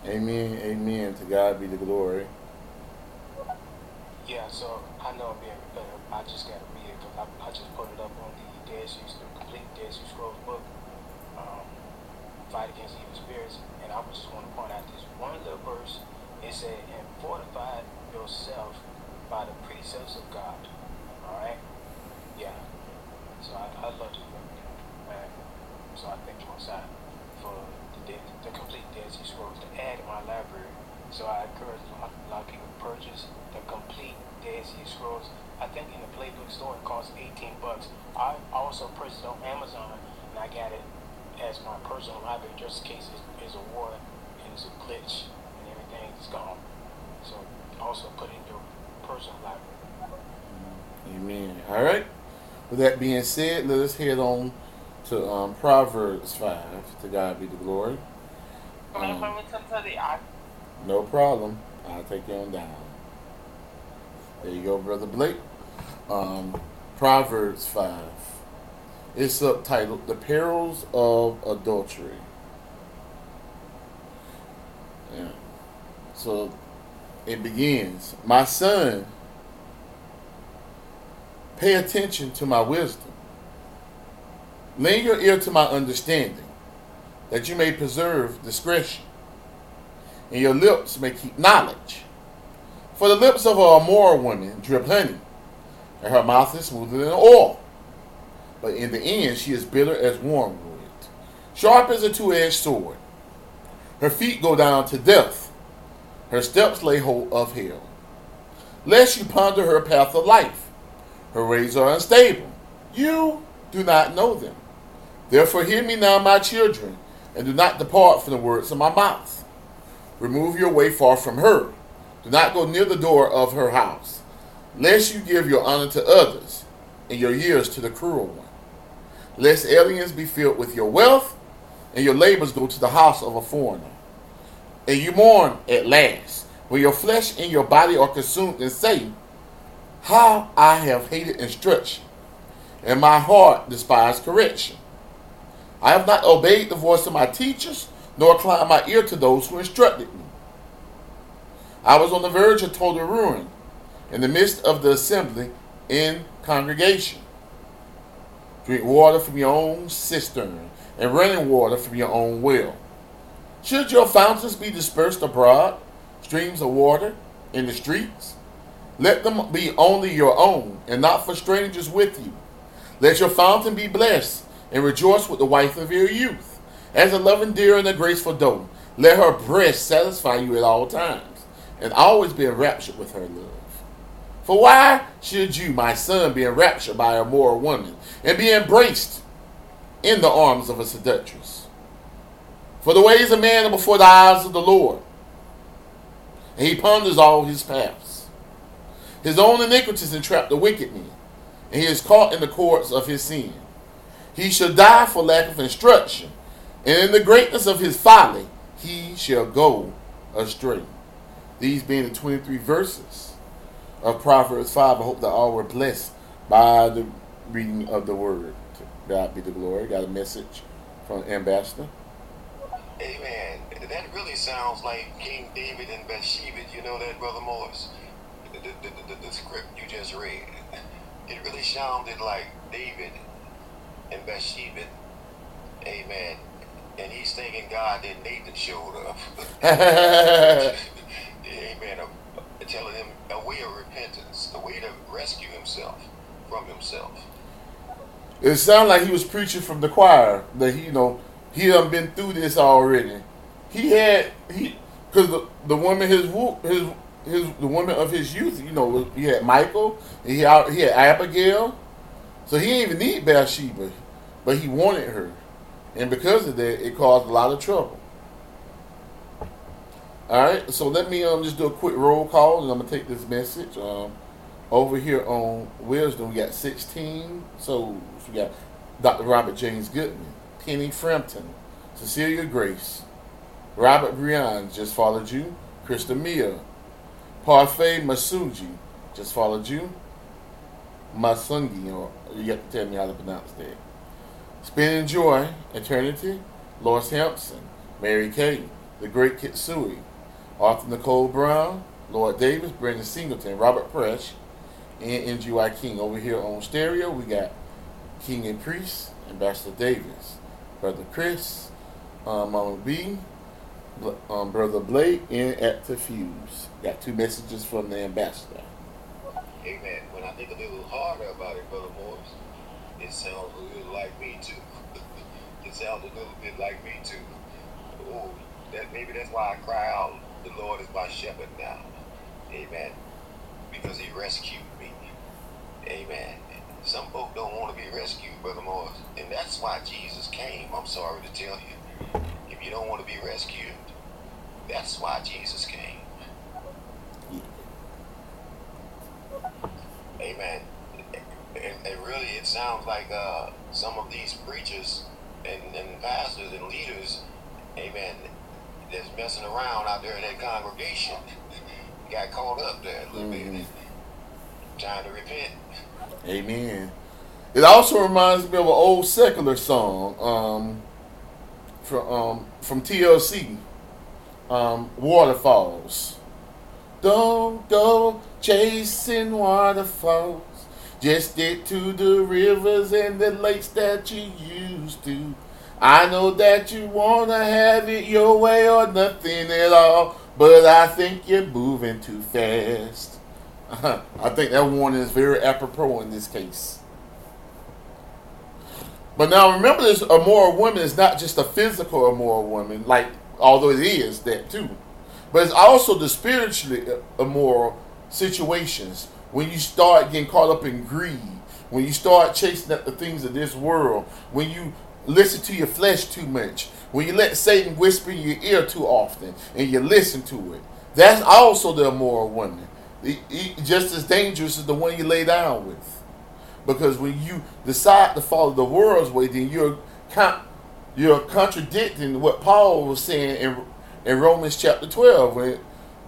[0.06, 0.58] Amen.
[0.60, 1.14] Amen.
[1.16, 2.28] To God be the glory.
[4.28, 6.00] Yeah, so I know I'm being repetitive.
[6.12, 8.72] I just got to read it because I, I just put it up on the
[8.72, 10.62] Dead Sea, the complete Dead Sea Scrolls book,
[11.38, 11.64] um,
[12.52, 13.58] Fight Against Evil Spirits.
[13.84, 16.00] And I just want to point out this one little verse.
[16.44, 17.80] It said, and fortify
[18.14, 18.76] yourself
[19.30, 20.60] by the precepts of God.
[21.28, 21.58] All right?
[22.40, 22.56] Yeah.
[23.42, 24.33] So I, I love to.
[25.96, 26.90] So I thank you on side
[27.42, 27.54] for
[28.08, 30.66] the, the complete Dead Sea Scrolls to add in my library.
[31.12, 35.30] So I encourage a lot, of people to purchase the complete Dead Sea Scrolls.
[35.62, 37.88] I think in the Playbook store it costs 18 bucks.
[38.18, 40.00] I also purchased it on Amazon
[40.34, 40.82] and I got it
[41.38, 45.30] as my personal library just in case it's, it's a war and it's a glitch
[45.62, 46.58] and everything is gone.
[47.24, 47.38] So
[47.80, 48.62] also put it in your
[49.06, 49.78] personal library.
[51.16, 51.62] Amen.
[51.70, 52.06] All right.
[52.72, 54.52] With that being said, let us head on
[55.06, 57.02] to um, Proverbs 5.
[57.02, 57.98] To God be the glory.
[58.96, 60.88] Um, play with some to the?
[60.88, 61.58] No problem.
[61.88, 62.76] I'll take you on down.
[64.44, 65.38] There you go, Brother Blake.
[66.10, 66.60] Um,
[66.98, 68.02] Proverbs 5.
[69.16, 72.16] It's subtitled The Perils of Adultery.
[75.16, 75.30] Yeah.
[76.16, 76.52] So
[77.26, 79.06] it begins My son,
[81.58, 83.13] pay attention to my wisdom.
[84.78, 86.46] Lend your ear to my understanding,
[87.30, 89.04] that you may preserve discretion
[90.34, 92.02] and your lips may keep knowledge.
[92.96, 95.20] For the lips of a immoral woman drip honey,
[96.02, 97.60] and her mouth is smoother than oil.
[98.62, 100.80] But in the end, she is bitter as wormwood,
[101.54, 102.98] sharp as a two edged sword.
[104.00, 105.52] Her feet go down to death,
[106.32, 107.88] her steps lay hold of hell.
[108.86, 110.68] Lest you ponder her path of life,
[111.34, 112.52] her ways are unstable.
[112.94, 114.56] You do not know them.
[115.34, 116.96] Therefore, hear me now, my children,
[117.36, 119.44] and do not depart from the words of my mouth.
[120.20, 121.74] Remove your way far from her.
[122.24, 124.22] Do not go near the door of her house,
[124.78, 126.66] lest you give your honor to others
[127.10, 128.46] and your years to the cruel one.
[129.36, 131.36] Lest aliens be filled with your wealth
[131.96, 133.90] and your labors go to the house of a foreigner.
[134.88, 139.10] And you mourn at last, when your flesh and your body are consumed, and say,
[140.04, 142.04] How I have hated instruction,
[142.84, 144.78] and my heart despised correction.
[145.84, 149.50] I have not obeyed the voice of my teachers, nor inclined my ear to those
[149.50, 150.24] who instructed me.
[151.84, 153.50] I was on the verge of total ruin,
[154.10, 155.52] in the midst of the assembly
[155.90, 157.20] in congregation.
[158.66, 162.78] Drink water from your own cistern, and running water from your own well.
[163.62, 165.78] Should your fountains be dispersed abroad,
[166.22, 167.14] streams of water
[167.52, 168.36] in the streets?
[169.00, 172.32] Let them be only your own, and not for strangers with you.
[173.02, 176.60] Let your fountain be blessed, and rejoice with the wife of your youth.
[176.94, 178.68] As a loving deer and a graceful doe,
[178.98, 181.46] let her breast satisfy you at all times,
[181.80, 183.50] and always be enraptured with her love.
[184.44, 189.22] For why should you, my son, be enraptured by a immoral woman and be embraced
[190.02, 191.68] in the arms of a seductress?
[192.82, 195.00] For the ways of man are before the eyes of the Lord,
[196.58, 198.28] and he ponders all his paths.
[199.24, 201.10] His own iniquities entrap the wicked man,
[201.72, 203.54] and he is caught in the cords of his sin.
[204.36, 206.32] He shall die for lack of instruction,
[206.86, 209.94] and in the greatness of his folly he shall go
[210.36, 210.82] astray.
[211.60, 213.34] These being the 23 verses
[214.02, 215.00] of Proverbs 5.
[215.00, 216.12] I hope that all were blessed
[216.50, 217.06] by the
[217.50, 218.54] reading of the word.
[219.08, 219.88] God be the glory.
[219.88, 220.64] Got a message
[221.08, 221.88] from Ambassador.
[223.00, 223.60] Amen.
[223.90, 226.60] That really sounds like King David and Bathsheba.
[226.76, 227.90] You know that, Brother Morris?
[228.54, 230.44] The, the, the, the script you just read.
[231.28, 233.12] It really sounded like David
[234.14, 234.82] and Bathsheba.
[235.86, 236.38] Amen.
[236.98, 239.18] And he's thinking God that Nathan showed up.
[241.46, 241.98] Amen.
[242.68, 246.02] Telling him a way of repentance, a way to rescue himself
[246.50, 247.12] from himself.
[248.42, 251.20] It sounded like he was preaching from the choir that he, you know,
[251.54, 253.22] he done been through this already.
[253.70, 254.76] He had he
[255.12, 256.26] because the the woman his
[256.64, 256.90] his
[257.26, 260.92] his the woman of his youth, you know, he had Michal, he had he had
[260.92, 261.78] Abigail,
[262.46, 263.92] so he didn't even need Bathsheba,
[264.46, 265.32] but he wanted her,
[265.96, 268.00] and because of that, it caused a lot of trouble.
[270.30, 272.90] All right, so let me um just do a quick roll call, and I'm gonna
[272.90, 273.78] take this message.
[273.78, 274.12] Um,
[274.72, 278.02] over here on Wisdom, we got 16 souls.
[278.28, 278.52] We got
[279.02, 279.24] Dr.
[279.24, 280.34] Robert James Goodman,
[280.66, 281.48] Penny Frampton,
[281.96, 283.04] Cecilia Grace,
[283.76, 286.60] Robert Brian just followed you, Krista Mia,
[287.44, 288.70] Parfait Masuji
[289.16, 289.92] just followed you,
[291.16, 293.78] Masungi, or you have to tell me how to pronounce that.
[294.64, 296.40] Spinning Joy, Eternity,
[296.82, 297.60] Lois Hampson,
[298.02, 298.64] Mary Kay,
[299.02, 299.98] The Great Kitsui,
[300.60, 304.32] Arthur Nicole Brown, Lord Davis, Brendan Singleton, Robert Presh,
[305.02, 306.00] and NGY King.
[306.00, 307.52] Over here on stereo, we got
[308.26, 310.38] King and Priest, Ambassador Davis,
[310.80, 311.70] Brother Chris,
[312.26, 313.18] um, Mama B,
[314.30, 316.68] um, Brother Blake, and at the Fuse.
[316.82, 318.62] Got two messages from the ambassador.
[319.66, 320.02] Amen.
[320.12, 322.30] When I think a little harder about it, Brother Morris,
[323.04, 324.62] it sounds a little like me too.
[325.66, 327.18] it sounds a little bit like me too.
[328.10, 328.30] Oh,
[328.72, 331.80] that maybe that's why I cry out, the Lord is my shepherd now.
[332.52, 332.92] Amen.
[333.72, 334.92] Because he rescued me.
[335.86, 336.36] Amen.
[336.84, 338.98] Some folk don't want to be rescued, Brother Morris.
[339.18, 342.22] And that's why Jesus came, I'm sorry to tell you.
[342.50, 343.74] If you don't want to be rescued,
[344.70, 346.00] that's why Jesus came.
[350.20, 350.62] Amen.
[351.64, 355.04] And, and really, it sounds like uh, some of these preachers
[355.46, 357.22] and, and pastors and leaders,
[357.78, 358.16] amen,
[358.92, 361.16] that's messing around out there in that congregation
[362.12, 363.58] got caught up there a little Mhm.
[363.58, 363.66] bit.
[364.78, 365.52] Trying to repent.
[366.28, 366.92] Amen.
[367.54, 370.82] It also reminds me of an old secular song um,
[371.84, 373.58] from um, from TLC,
[374.50, 376.18] um, Waterfalls.
[377.02, 380.42] Don't go chasing waterfalls.
[381.04, 385.36] Just stick to the rivers and the lakes that you used to.
[385.82, 390.88] I know that you wanna have it your way or nothing at all, but I
[390.88, 393.18] think you're moving too fast.
[393.70, 396.80] I think that warning is very apropos in this case.
[399.18, 403.08] But now remember, this immoral woman is not just a physical immoral woman, like
[403.40, 404.70] although it is that too,
[405.34, 406.86] but it's also the spiritually
[407.20, 407.78] immoral
[408.10, 411.20] situations when you start getting caught up in greed,
[411.70, 414.72] when you start chasing the things of this world, when you
[415.08, 418.86] listen to your flesh too much, when you let Satan whisper in your ear too
[418.86, 420.62] often and you listen to it.
[420.94, 422.68] That's also the immoral one.
[423.64, 426.04] Just as dangerous as the one you lay down with.
[426.68, 429.80] Because when you decide to follow the world's way, then you're
[430.12, 430.46] con-
[430.96, 433.58] you're contradicting what Paul was saying in
[434.06, 435.60] in Romans chapter twelve when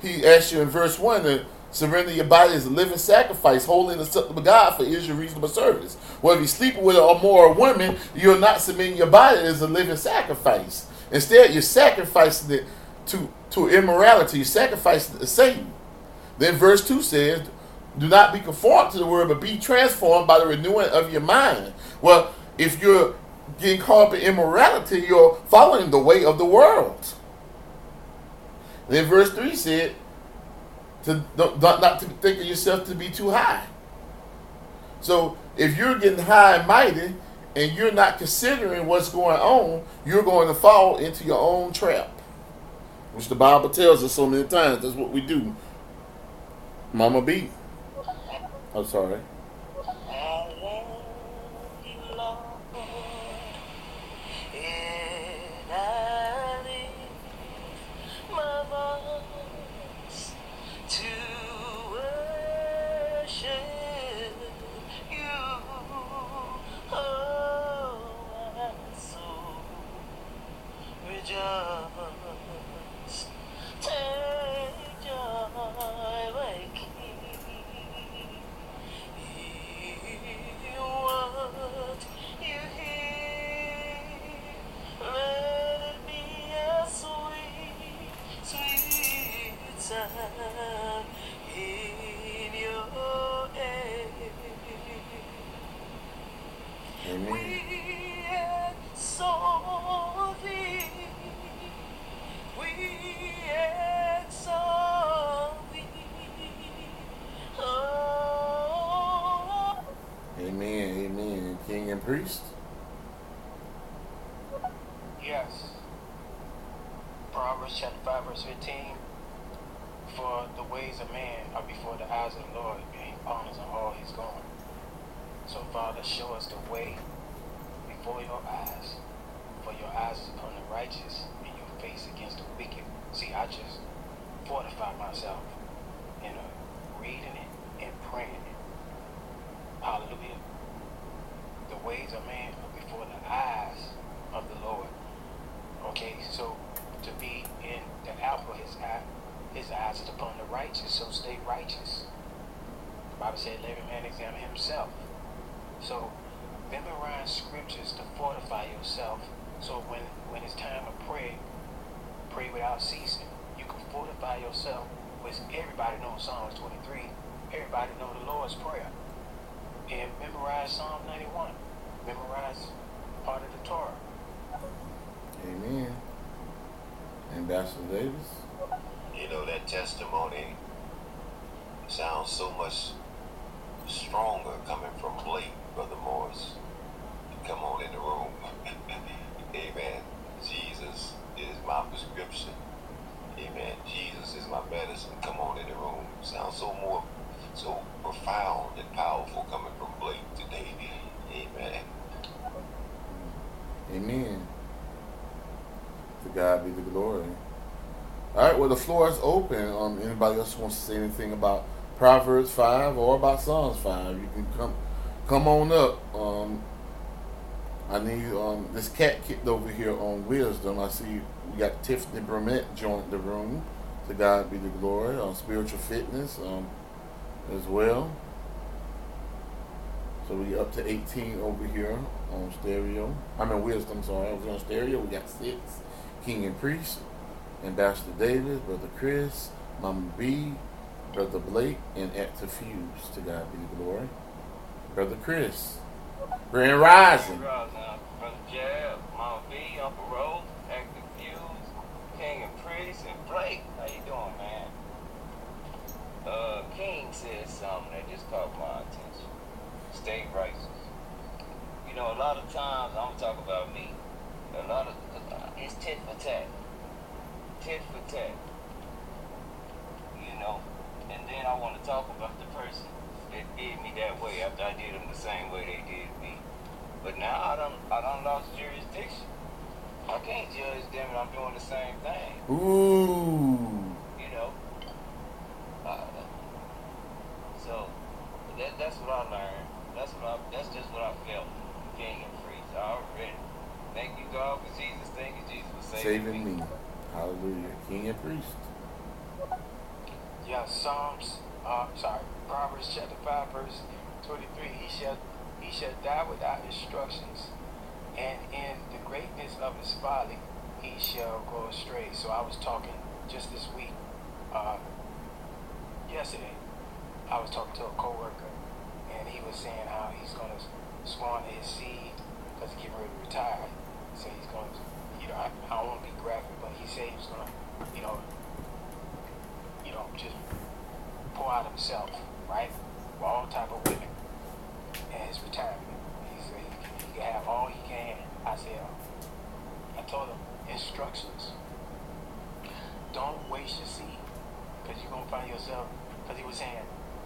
[0.02, 1.46] he asked you in verse one to
[1.76, 5.50] surrender your body as a living sacrifice, holy and acceptable God for is your reasonable
[5.50, 5.98] service.
[6.24, 9.98] If you're sleeping with a moral woman, you're not submitting your body as a living
[9.98, 10.88] sacrifice.
[11.12, 12.64] Instead, you're sacrificing it
[13.08, 14.38] to to immorality.
[14.38, 15.72] You're sacrificing it to Satan.
[16.38, 17.48] Then verse 2 says,
[17.98, 21.22] Do not be conformed to the world, but be transformed by the renewing of your
[21.22, 21.74] mind.
[22.02, 23.16] Well, if you're
[23.60, 27.14] getting caught up in immorality, you're following the way of the world.
[28.88, 29.96] Then verse 3 said,
[31.06, 33.66] to not, not to think of yourself to be too high.
[35.02, 37.14] So if you're getting high and mighty
[37.56, 42.10] and you're not considering what's going on, you're going to fall into your own trap.
[43.14, 44.82] Which the Bible tells us so many times.
[44.82, 45.56] That's what we do.
[46.92, 47.50] Mama B.
[48.74, 49.20] I'm sorry.
[125.56, 126.98] So, Father, show us the way
[127.88, 128.96] before your eyes.
[129.64, 132.84] For your eyes is upon the righteous, and your face against the wicked.
[133.14, 133.80] See, I just
[134.46, 135.40] fortify myself
[136.22, 136.44] in uh,
[137.00, 139.82] reading it and praying it.
[139.82, 140.36] Hallelujah.
[141.70, 143.96] The ways of man are before the eyes
[144.34, 144.90] of the Lord.
[145.86, 146.58] Okay, so
[147.02, 149.04] to be in the of his eye,
[149.54, 152.08] his eyes is upon the righteous, so stay righteous.
[153.12, 154.90] The Bible said, let every man examine himself.
[155.88, 156.12] So
[156.72, 159.20] memorize scriptures to fortify yourself.
[159.62, 161.36] So when, when it's time to pray,
[162.32, 163.28] pray without ceasing.
[163.58, 164.88] You can fortify yourself
[165.24, 167.02] with everybody knows Psalms 23.
[167.54, 168.88] Everybody know the Lord's Prayer.
[169.92, 171.52] And memorize Psalm 91.
[172.08, 172.68] Memorize
[173.24, 173.94] part of the Torah.
[175.46, 175.96] Amen.
[177.36, 178.28] Ambassador Davis.
[179.16, 180.56] You know, that testimony
[181.88, 182.92] sounds so much
[183.88, 186.54] stronger coming from Blake, Brother Morris.
[187.46, 188.32] Come on in the room.
[189.54, 190.02] Amen.
[190.42, 192.54] Jesus is my prescription.
[193.38, 193.76] Amen.
[193.86, 195.12] Jesus is my medicine.
[195.22, 196.08] Come on in the room.
[196.24, 197.04] Sounds so more,
[197.54, 200.68] so profound and powerful coming from Blake today.
[201.34, 201.84] Amen.
[203.92, 204.48] Amen.
[206.24, 207.26] To God be the glory.
[208.34, 209.70] All right, well, the floor is open.
[209.74, 211.66] Um, anybody else wants to say anything about
[211.98, 214.74] Proverbs 5 or about Psalms 5, you can come
[215.28, 216.16] come on up.
[216.16, 216.62] Um,
[217.90, 220.80] I need um, this cat kicked over here on wisdom.
[220.80, 221.22] I see
[221.52, 223.64] we got Tiffany Brummett joined the room.
[224.08, 226.68] To God be the glory on spiritual fitness um,
[227.52, 228.16] as well.
[230.28, 231.98] So we up to 18 over here
[232.32, 233.16] on stereo.
[233.40, 234.30] I mean wisdom, sorry.
[234.30, 235.58] I was on stereo, we got six.
[236.24, 237.00] King and Priest,
[237.64, 239.50] Ambassador Davis, Brother Chris,
[239.82, 240.54] Mama B,
[241.14, 243.10] Brother Blake, and Active Fuse.
[243.14, 244.10] To God be the glory.
[244.96, 245.76] Brother Chris.
[246.52, 247.40] Grand Rising.
[247.40, 247.68] Brother
[248.50, 251.68] Jab, Mama B, Uncle Rose, Active Fuse,
[252.18, 253.64] King and Priest, and Blake.
[253.78, 254.68] How you doing, man?
[256.26, 259.28] Uh, King said something that just caught my attention.
[259.92, 260.64] Stay righteous.
[261.90, 263.92] You know, a lot of times, I'm talk about me.
[264.58, 264.96] A lot of
[265.30, 266.48] uh, it's tit for tat,
[267.60, 268.32] tit for tat.
[270.16, 270.62] You know,
[271.12, 272.88] and then I want to talk about the person
[273.36, 276.40] that did me that way after I did them the same way they did me.
[277.04, 279.28] But now I don't, I don't lost jurisdiction.
[280.08, 282.32] I can't judge them and I'm doing the same thing.
[282.50, 283.92] Ooh.
[284.16, 284.54] You know.
[285.86, 286.08] Uh,
[287.64, 287.90] so
[288.58, 289.68] that, that's what I learned.
[289.96, 291.48] That's what I, that's just what I felt.
[291.98, 292.72] King and priest.
[292.76, 293.36] I already.
[293.94, 295.08] Thank you God for Jesus.
[295.16, 296.64] Thank you Jesus for saving, Saving me.
[297.14, 297.76] Hallelujah.
[297.88, 298.75] King and Priest.
[300.48, 303.82] Yeah, Psalms, uh, sorry, Proverbs chapter 5, verse
[304.28, 304.68] 23.
[304.78, 305.18] He shall,
[305.60, 307.50] he shall die without instructions,
[308.16, 310.38] and in the greatness of his folly
[310.84, 312.10] he shall go astray.
[312.14, 312.94] So I was talking
[313.28, 313.90] just this week,
[314.54, 314.78] uh,
[316.14, 316.54] yesterday,
[317.28, 318.54] I was talking to a coworker,
[319.18, 322.14] and he was saying how he's going to squander his seed
[322.54, 323.66] because he's getting ready to retire.
[324.14, 324.82] So he's going to,
[325.24, 327.50] you know, I, I don't want to be graphic, but he said he was going
[327.50, 327.52] to,
[327.98, 328.22] you know,
[330.18, 330.36] just
[331.34, 332.10] pour out himself,
[332.50, 332.70] right?
[333.22, 334.08] All type of women
[335.14, 335.82] and his retirement.
[336.34, 336.62] He said
[337.00, 338.18] he can, have all he can.
[338.46, 338.80] I said,
[339.98, 340.38] I told him
[340.70, 341.52] instructions.
[343.14, 344.20] Don't waste your seed
[344.84, 345.88] because you're gonna find yourself.
[346.24, 346.84] Because he was saying,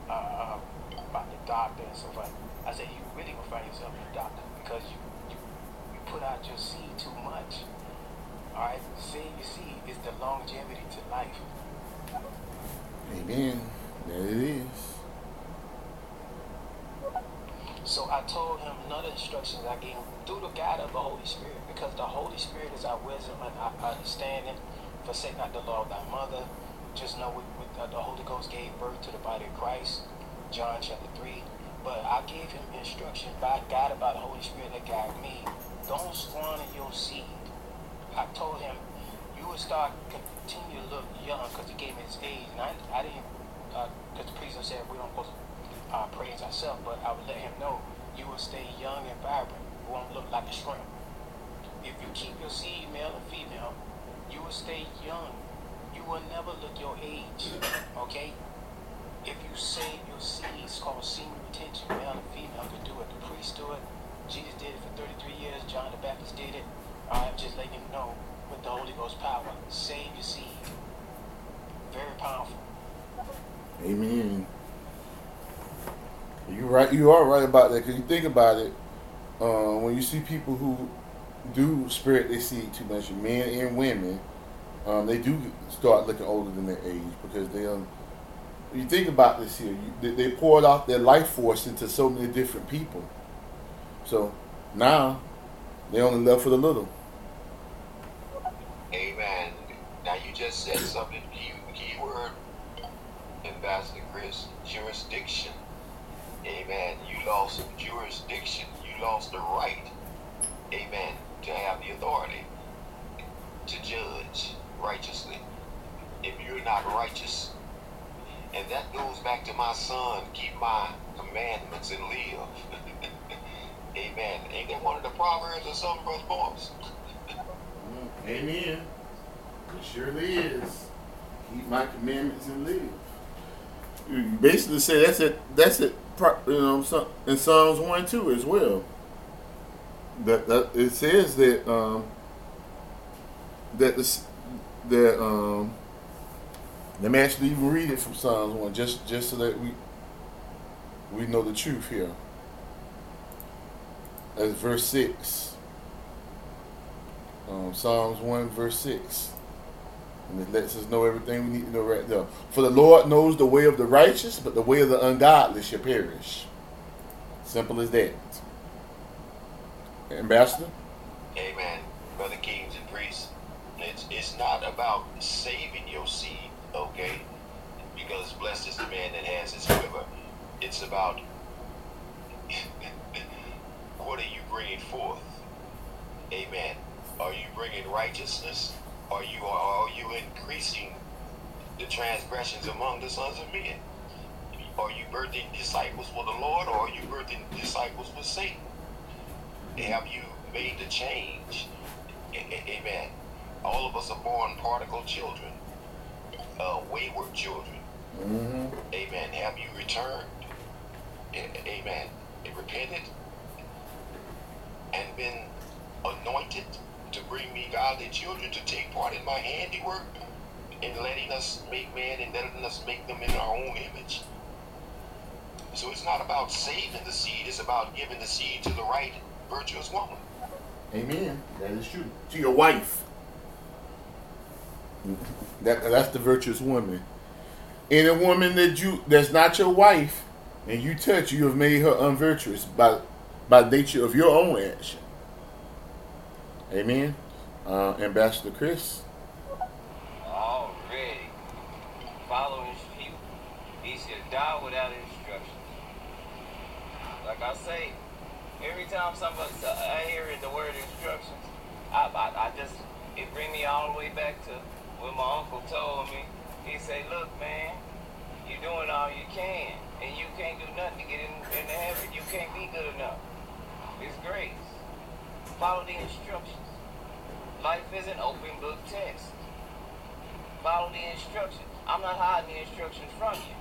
[0.09, 0.59] uh, uh,
[1.09, 2.33] about the doctor and stuff like.
[2.65, 4.99] I said you really gonna find yourself in the doctor because you
[5.29, 5.37] you,
[5.93, 7.65] you put out your seed too much.
[8.53, 11.39] All right, save your seed is the longevity to life.
[13.13, 13.61] Amen.
[14.07, 14.89] There it is.
[17.83, 21.25] So I told him another instructions I gave him through the guide of the Holy
[21.25, 24.55] Spirit, because the Holy Spirit is our wisdom and our understanding.
[25.05, 26.45] Forsake not the law of thy mother.
[26.93, 30.01] Just know what, the, the Holy Ghost gave birth to the body of Christ,
[30.51, 31.43] John chapter 3.
[31.83, 35.41] But I gave him instruction by God, by the Holy Spirit that guided me.
[35.87, 37.23] Don't squander your seed.
[38.15, 38.75] I told him
[39.59, 42.47] start continue to look young because he gave his age.
[42.55, 43.27] And I, I didn't,
[44.15, 47.37] because the priest said we don't supposed to uh, praise ourselves, but I would let
[47.37, 47.81] him know
[48.17, 49.59] you will stay young and vibrant.
[49.83, 50.87] You won't look like a shrimp.
[51.83, 53.75] If you keep your seed, male and female,
[54.31, 55.35] you will stay young.
[55.93, 57.51] You will never look your age.
[57.97, 58.33] Okay?
[59.25, 61.87] If you save your seed, it's called semen retention.
[61.89, 63.07] Male and female can do it.
[63.11, 63.83] The priest do it.
[64.29, 65.61] Jesus did it for 33 years.
[65.67, 66.63] John the Baptist did it.
[67.11, 68.15] I'm just letting you know
[68.49, 69.45] with the Holy Ghost power.
[69.69, 70.43] Save your seed.
[71.91, 72.57] Very powerful.
[73.83, 74.45] Amen.
[76.51, 76.91] You right.
[76.91, 78.73] You are right about that because you think about it.
[79.39, 80.89] Uh, when you see people who
[81.53, 84.19] do spirit their seed too much, men and women,
[84.85, 85.39] um, they do
[85.69, 87.87] start looking older than their age because they um.
[88.73, 89.71] You think about this here.
[89.71, 93.03] You, they, they poured out their life force into so many different people.
[94.05, 94.31] So
[94.75, 95.21] now
[95.91, 96.87] they only left for the little.
[98.93, 99.51] Amen.
[100.03, 102.31] Now you just said something key keyword,
[103.45, 105.53] Ambassador Chris, jurisdiction.
[106.45, 106.97] Amen.
[107.07, 108.67] You lost jurisdiction.
[108.83, 109.91] You lost the right.
[110.73, 111.13] Amen.
[111.43, 112.45] To have the authority
[113.67, 115.37] to judge righteously.
[116.23, 117.51] If you're not righteous,
[118.53, 122.47] and that goes back to my son, keep my commandments and live.
[123.95, 124.41] Amen.
[124.51, 126.71] Ain't that one of the proverbs or something, Brother Boss?
[128.29, 128.77] Amen.
[128.77, 130.85] It surely is.
[131.51, 132.89] Keep my commandments and live.
[134.09, 135.39] You basically say that's it.
[135.55, 135.95] That's it.
[136.19, 138.83] You know, in Psalms one two as well.
[140.25, 142.03] That, that it says that um,
[143.77, 144.25] that this
[144.89, 145.73] that um,
[147.01, 149.71] let me actually even read it from Psalms one just just so that we
[151.11, 152.11] we know the truth here.
[154.35, 155.55] That's verse six.
[157.49, 159.31] Um, Psalms 1, verse 6.
[160.29, 162.25] And it lets us know everything we need to know right there.
[162.51, 165.63] For the Lord knows the way of the righteous, but the way of the ungodly
[165.63, 166.45] shall perish.
[167.43, 168.13] Simple as that.
[170.11, 170.69] Ambassador?
[171.35, 171.79] Amen.
[172.17, 173.29] Brother Kings and priests,
[173.79, 177.21] it's, it's not about saving your seed, okay?
[177.95, 180.05] Because blessed is the man that has his quiver.
[180.61, 181.19] It's about
[183.97, 185.21] what are you bringing forth?
[186.31, 186.75] Amen.
[187.19, 188.71] Are you bringing righteousness?
[189.11, 190.93] Are you are you increasing
[191.77, 193.75] the transgressions among the sons of men?
[194.77, 198.61] Are you birthing disciples for the Lord or are you birthing disciples for Satan?
[199.77, 200.21] Have you
[200.53, 201.67] made the change?
[202.33, 203.09] Amen.
[203.65, 205.51] All of us are born particle children,
[206.57, 207.79] uh, wayward children.
[208.17, 208.93] Mm-hmm.
[208.93, 209.29] Amen.
[209.31, 210.29] Have you returned?
[211.35, 212.07] Amen.
[212.45, 213.01] And repented
[214.93, 215.39] and been
[216.05, 216.63] anointed
[217.11, 220.03] to bring me godly children to take part in my handiwork
[220.81, 224.21] in letting us make man and letting us make them in our own image.
[225.75, 229.13] So it's not about saving the seed, it's about giving the seed to the right
[229.49, 230.17] virtuous woman.
[230.93, 231.41] Amen.
[231.59, 232.05] That is true.
[232.31, 233.03] To your wife.
[235.61, 237.01] That that's the virtuous woman.
[237.91, 240.23] Any woman that you that's not your wife
[240.67, 242.99] and you touch, you have made her unvirtuous by
[243.47, 244.99] by nature of your own action.
[246.71, 247.15] Amen.
[247.65, 249.01] Uh, Ambassador Chris.
[250.23, 251.25] Already.
[252.27, 253.11] Following few.
[253.81, 255.57] He should die without instruction.
[257.25, 257.89] Like I say,
[258.63, 261.41] every time somebody I hear the word instructions,
[261.91, 262.75] I, I, I just
[263.17, 264.51] it bring me all the way back to
[265.01, 266.21] what my uncle told me.
[266.65, 267.73] He say, "Look, man,
[268.47, 269.73] you're doing all you can,
[270.03, 272.13] and you can't do nothing to get in into heaven.
[272.13, 273.17] You can't be good enough.
[274.01, 274.68] It's grace.
[275.59, 276.71] Follow the instructions.
[277.61, 279.27] Life is an open book test.
[280.63, 281.67] Follow the instructions.
[281.85, 283.59] I'm not hiding the instructions from you.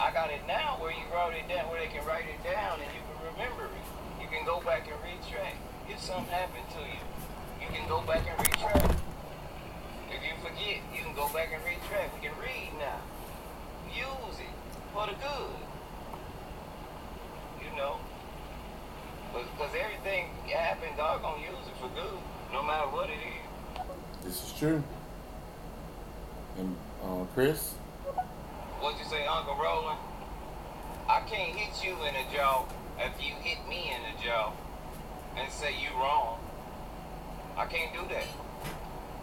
[0.00, 2.80] I got it now where you wrote it down, where they can write it down
[2.80, 3.84] and you can remember it.
[4.16, 5.60] You can go back and retrack.
[5.92, 7.04] If something happened to you,
[7.60, 8.96] you can go back and retrack.
[10.08, 12.16] If you forget, you can go back and retrack.
[12.16, 13.04] We can read now.
[13.92, 14.56] Use it
[14.96, 15.66] for the good.
[24.58, 24.82] True.
[26.58, 27.74] And uh, Chris,
[28.80, 29.98] What'd you say, Uncle Roland?
[31.08, 32.64] I can't hit you in the jaw
[32.98, 34.52] if you hit me in the jaw
[35.36, 36.38] and say you wrong.
[37.56, 38.26] I can't do that.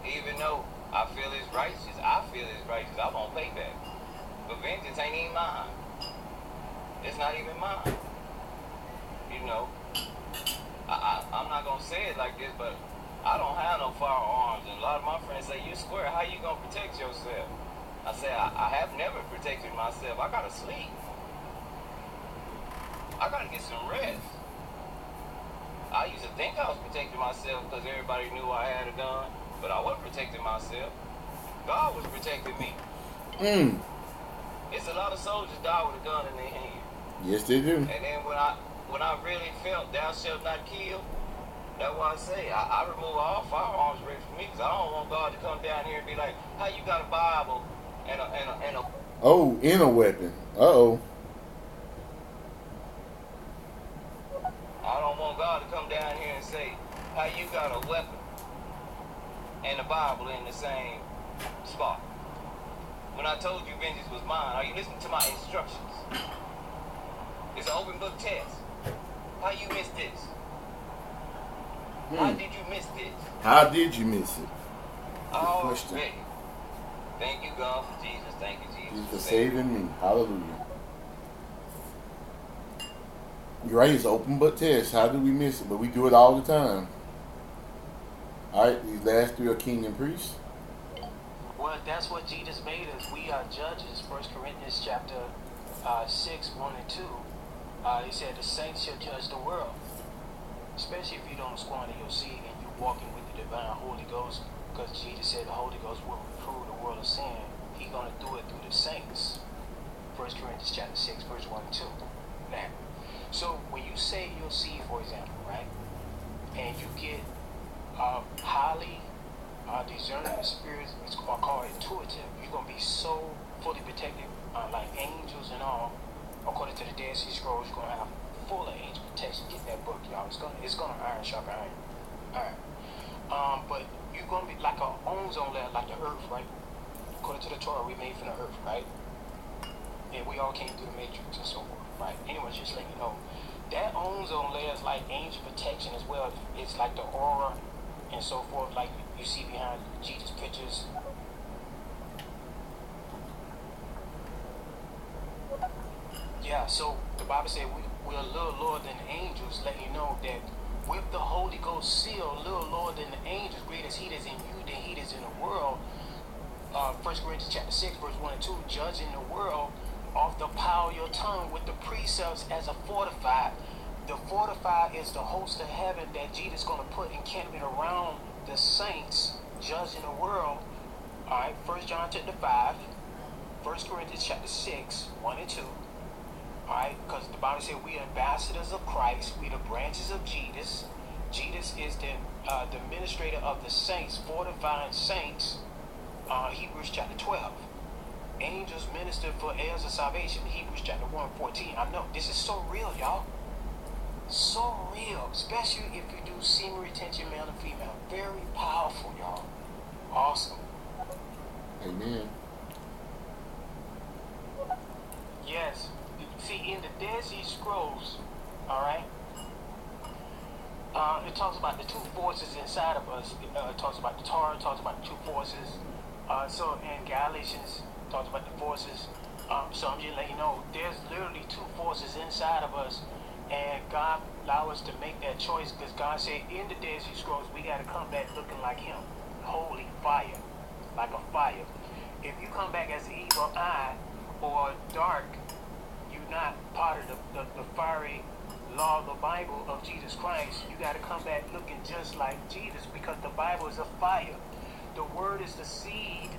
[0.06, 2.98] Even though I feel it's righteous, I feel it's righteous.
[3.02, 3.74] I won't pay back.
[4.48, 5.70] But vengeance ain't even mine.
[7.04, 7.98] It's not even mine.
[9.32, 9.70] You know,
[10.88, 12.76] I, I, I'm not gonna say it like this, but
[13.26, 16.08] I don't have no firearms, and a lot of my friends say, "You square?
[16.08, 17.48] How you gonna protect yourself?"
[18.06, 20.20] I say, I, I have never protected myself.
[20.20, 20.92] I gotta sleep.
[23.20, 24.20] I gotta get some rest.
[25.94, 29.32] I used to think I was protecting myself because everybody knew I had a gun,
[29.62, 30.92] but I wasn't protecting myself.
[31.66, 32.74] God was protecting me.
[33.40, 33.80] mm,
[34.74, 36.82] It's a lot of soldiers die with a gun in their hand.
[37.24, 37.78] yes they do.
[37.78, 38.56] And then when I
[38.90, 41.00] when I really felt thou shalt not kill,
[41.84, 44.94] that's why I say I, I remove all firearms ready for me because I don't
[44.94, 47.62] want God to come down here and be like, how you got a Bible
[48.08, 48.84] and a and a, and a
[49.22, 50.32] Oh, in a weapon.
[50.56, 51.02] Uh oh.
[54.86, 56.74] I don't want God to come down here and say,
[57.16, 58.16] how you got a weapon
[59.66, 61.00] and a Bible in the same
[61.66, 62.00] spot.
[63.16, 65.92] When I told you vengeance was mine, are you listening to my instructions?
[67.58, 68.56] It's an open book test.
[69.42, 70.20] How you missed this?
[72.18, 72.38] How Hmm.
[72.38, 73.12] did you miss it?
[73.42, 74.50] How did you miss it?
[75.34, 75.96] Oh, question.
[75.98, 76.12] ready.
[77.20, 78.34] Thank you, God, for Jesus.
[78.40, 79.90] Thank you, Jesus, He's for saving me.
[80.00, 80.66] Hallelujah.
[83.68, 84.92] You're right, it's open but test.
[84.92, 85.70] How do we miss it?
[85.70, 86.88] But we do it all the time.
[88.54, 90.34] Alright, these last three are king and priest.
[91.58, 93.10] Well, that's what Jesus made us.
[93.12, 94.04] We are judges.
[94.10, 95.16] First Corinthians chapter
[95.86, 97.02] uh, 6, 1 and 2.
[97.86, 99.72] Uh, he said the saints shall judge the world.
[100.76, 104.42] Especially if you don't squander your seed and you're walking with the divine Holy Ghost.
[104.74, 107.38] Because Jesus said the Holy Ghost will reprove the world of sin.
[107.78, 109.40] He's going to do it through the saints.
[110.18, 111.84] First Corinthians chapter 6, verse 1 and 2.
[112.52, 112.68] Now,
[113.32, 115.66] so when you say your seed, for example, right?
[116.58, 117.22] And you get
[117.98, 119.02] uh, highly
[119.68, 120.94] uh, discerning spirits
[121.28, 122.30] are called intuitive.
[122.42, 123.32] You're gonna be so
[123.62, 124.26] fully protected,
[124.56, 125.92] uh, like angels and all.
[126.46, 128.08] According to the Dead Sea Scrolls, you're gonna have
[128.48, 129.46] full of angel protection.
[129.50, 130.28] Get that book, y'all.
[130.28, 131.72] It's gonna it's gonna iron sharpen iron.
[132.34, 132.60] Alright.
[133.32, 133.84] Um, but
[134.14, 136.46] you're gonna be like our own zone layer, like the earth, right?
[137.20, 138.86] According to the Torah, we made from the earth, right?
[140.14, 142.16] And we all came through the matrix and so forth, right?
[142.30, 143.16] Anyways, just let you know.
[143.72, 146.32] That ozone layer is like angel protection as well.
[146.58, 147.54] It's like the aura
[148.12, 150.86] and so forth, like you see behind Jesus pictures.
[156.44, 160.42] Yeah, so the Bible said we, we're little lower than angels, letting you know that
[160.88, 164.34] with the Holy Ghost seal, little lower than the angels, great as he is in
[164.34, 165.80] you, than he is in the world.
[166.74, 169.72] Uh, 1 Corinthians chapter 6, verse 1 and 2, judging the world
[170.16, 173.52] off the power of your tongue with the precepts as a fortified.
[174.08, 178.20] The fortified is the host of heaven that Jesus is going to put encampment around
[178.48, 180.60] the saints, judging the world.
[181.30, 182.76] All right, 1 John chapter 5,
[183.64, 185.62] 1 Corinthians chapter 6, 1 and 2.
[186.68, 190.86] Right, because the Bible said we are ambassadors of Christ, We're the branches of Jesus.
[191.32, 192.12] Jesus is the
[192.48, 195.58] uh, the administrator of the saints, fortifying saints.
[196.30, 197.52] Uh, Hebrews chapter 12.
[198.40, 200.44] Angels minister for heirs of salvation.
[200.46, 201.76] Hebrews chapter 1, 14.
[201.78, 203.26] I know this is so real, y'all.
[204.30, 207.96] So real, especially if you do semen retention, male and female.
[208.10, 209.46] Very powerful, y'all.
[210.12, 210.58] Awesome.
[211.86, 212.30] Amen.
[215.48, 215.88] Yes.
[216.44, 218.18] See, in the Dead Sea Scrolls,
[218.68, 219.06] all right,
[220.94, 223.34] uh, it talks about the two forces inside of us.
[223.56, 225.78] Uh, it talks about the Torah, talks about the two forces.
[226.30, 229.08] Uh, so in Galatians, talks about the forces.
[229.50, 233.00] Um, so I'm just letting you know, there's literally two forces inside of us,
[233.50, 237.16] and God allow us to make that choice because God said in the Dead Sea
[237.16, 239.00] Scrolls, we got to come back looking like Him,
[239.44, 240.38] holy fire,
[240.98, 241.66] like a fire.
[242.22, 243.96] If you come back as evil eye
[244.42, 245.26] or dark,
[246.34, 248.24] not part of the, the, the fiery
[248.76, 250.64] law of the Bible of Jesus Christ.
[250.70, 254.36] You got to come back looking just like Jesus because the Bible is a fire.
[254.96, 256.32] The word is the seed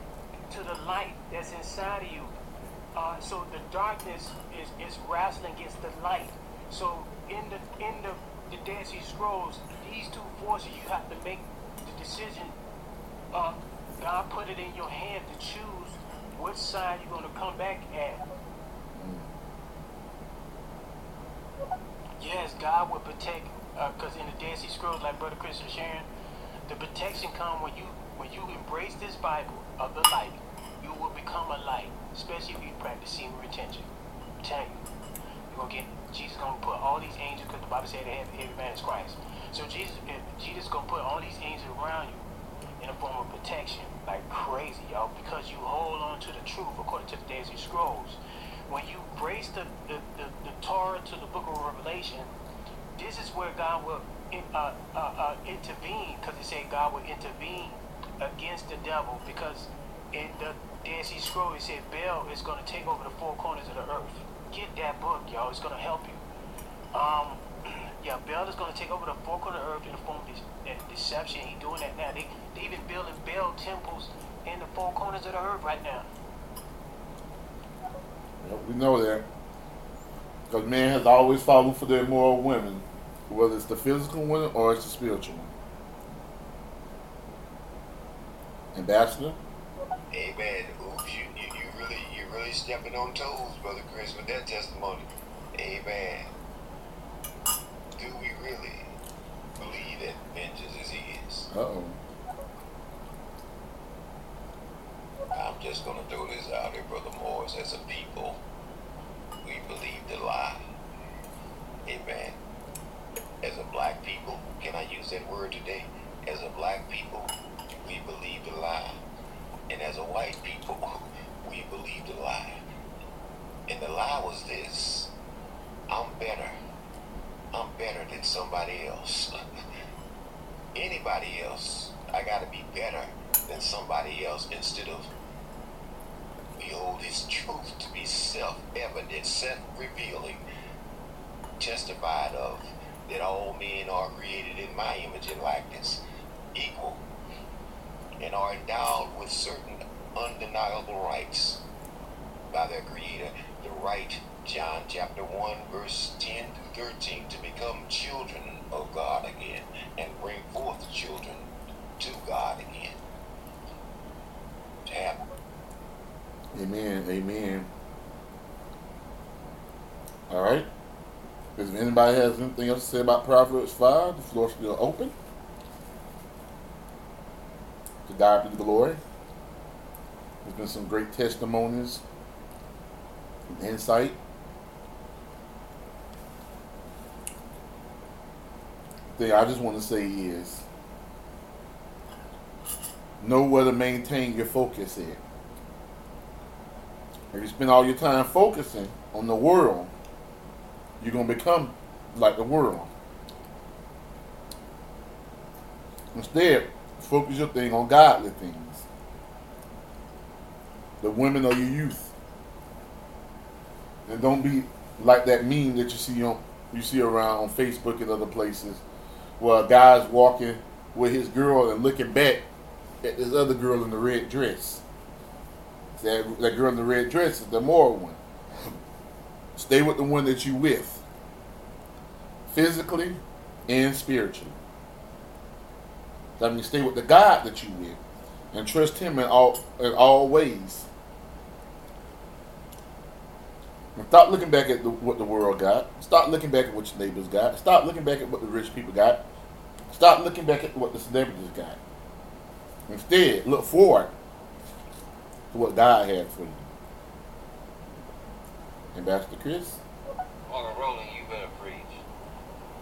[0.51, 2.23] to the light that's inside of you.
[2.97, 4.31] Uh, so the darkness
[4.61, 6.31] is, is wrestling against the light.
[6.71, 8.13] So in the in the,
[8.51, 9.59] the Dead Sea Scrolls,
[9.91, 11.39] these two forces, you have to make
[11.77, 12.47] the decision.
[13.33, 13.55] Uh,
[14.01, 15.91] God put it in your hand to choose
[16.39, 18.34] which side you're going to come back at.
[22.25, 23.47] Yes, God will protect,
[23.79, 26.01] uh, because in the Dead Sea Scrolls, like Brother Chris was sharing,
[26.69, 27.85] the protection come when you
[28.17, 30.33] when you embrace this Bible of the light,
[30.83, 33.83] you will become a light, especially if you practice semen retention.
[34.39, 34.81] I'm telling you,
[35.53, 35.85] you're gonna get
[36.15, 38.81] Jesus gonna put all these angels because the Bible said that every, every man is
[38.81, 39.17] Christ.
[39.53, 42.17] So Jesus, if Jesus gonna put all these angels around you
[42.83, 46.73] in a form of protection, like crazy, y'all, because you hold on to the truth
[46.81, 48.17] according to the Dead Sea Scrolls.
[48.71, 52.21] When you embrace the, the, the, the Torah to the book of Revelation,
[52.99, 54.01] this is where God will
[54.33, 57.71] in, uh, uh, uh, intervene, because it said God will intervene
[58.21, 59.69] against the devil, because
[60.13, 60.53] in the
[60.85, 63.75] Dead Sea Scroll it said Baal is going to take over the four corners of
[63.75, 64.13] the earth.
[64.53, 65.51] Get that book, y'all.
[65.51, 66.15] It's going to help you.
[66.99, 67.39] Um,
[68.05, 70.05] yeah, Baal is going to take over the four corners of the earth in the
[70.05, 71.41] form of deception.
[71.41, 72.13] He's doing that now.
[72.13, 74.09] They, they even building Baal temples
[74.47, 76.05] in the four corners of the earth right now.
[78.69, 79.23] We know that.
[80.45, 82.81] Because man has always fallen for the immoral women,
[83.29, 85.47] whether it's the physical one or it's the spiritual one.
[88.77, 89.33] Ambassador?
[90.13, 90.65] Amen.
[90.81, 95.03] Oops, you, you, you really you really stepping on toes, brother Chris, with that testimony.
[95.59, 96.25] Amen.
[97.45, 98.85] Do we really
[99.59, 101.49] believe that vengeance is his?
[101.55, 101.85] Uh oh.
[105.65, 107.57] Just gonna throw this out here, brother Morris.
[107.59, 108.39] As a people,
[109.47, 110.61] we believe the lie.
[111.89, 112.33] Amen.
[113.43, 115.87] As a black people, can I use that word today?
[116.29, 117.27] As a black people,
[117.89, 118.93] we believe the lie.
[119.71, 121.01] And as a white people,
[121.51, 122.53] we believe the lie.
[123.71, 125.09] And the lie was this
[125.91, 126.51] I'm better.
[127.55, 129.33] I'm better than somebody else.
[130.77, 133.07] Anybody else, I gotta be better
[133.49, 135.07] than somebody else instead of
[136.67, 140.37] behold his truth to be self-evident, self-revealing,
[141.59, 142.61] testified of
[143.11, 146.01] that all men are created in my image and likeness,
[146.55, 146.97] equal,
[148.21, 149.85] and are endowed with certain
[150.17, 151.59] undeniable rights
[152.53, 153.31] by their creator.
[153.63, 158.43] The right, John chapter 1, verse 10 through 13, to become children
[158.73, 159.63] of God again
[159.99, 161.37] and bring forth children
[162.01, 162.95] to God again.
[164.87, 165.34] Tap.
[166.61, 167.05] Amen.
[167.09, 167.65] Amen.
[170.31, 170.67] All right.
[171.57, 175.13] If anybody has anything else to say about Proverbs 5, the floor is still open.
[178.09, 178.97] To God be the glory.
[180.45, 182.01] There's been some great testimonies
[183.49, 184.13] and insight.
[189.19, 190.63] Thing I just want to say is
[193.23, 195.24] know where to maintain your focus at.
[197.35, 199.89] If you spend all your time focusing on the world,
[201.03, 201.75] you're going to become
[202.17, 202.87] like the world.
[206.15, 206.69] Instead,
[207.01, 208.85] focus your thing on godly things.
[211.03, 212.13] The women of your youth.
[214.09, 214.65] And don't be
[215.01, 216.41] like that meme that you see on
[216.73, 218.77] you see around on Facebook and other places
[219.39, 220.57] where a guy's walking
[220.95, 222.43] with his girl and looking back
[223.05, 224.81] at this other girl in the red dress.
[226.05, 228.15] That, that girl in the red dress is the moral one.
[229.57, 231.03] Stay with the one that you with,
[232.53, 233.17] physically
[233.71, 234.53] and spiritually.
[236.41, 237.97] That means stay with the God that you with,
[238.53, 240.85] and trust Him in all in all ways.
[243.97, 245.87] And stop looking back at the, what the world got.
[246.05, 247.59] Stop looking back at what your neighbors got.
[247.59, 249.25] Stop looking back at what the rich people got.
[249.93, 251.79] Stop looking back at what the celebrities got.
[252.91, 254.09] Instead, look forward
[255.55, 256.55] to what God had for you.
[258.97, 259.79] Ambassador Chris?
[260.53, 261.95] Uncle Roland, you better preach.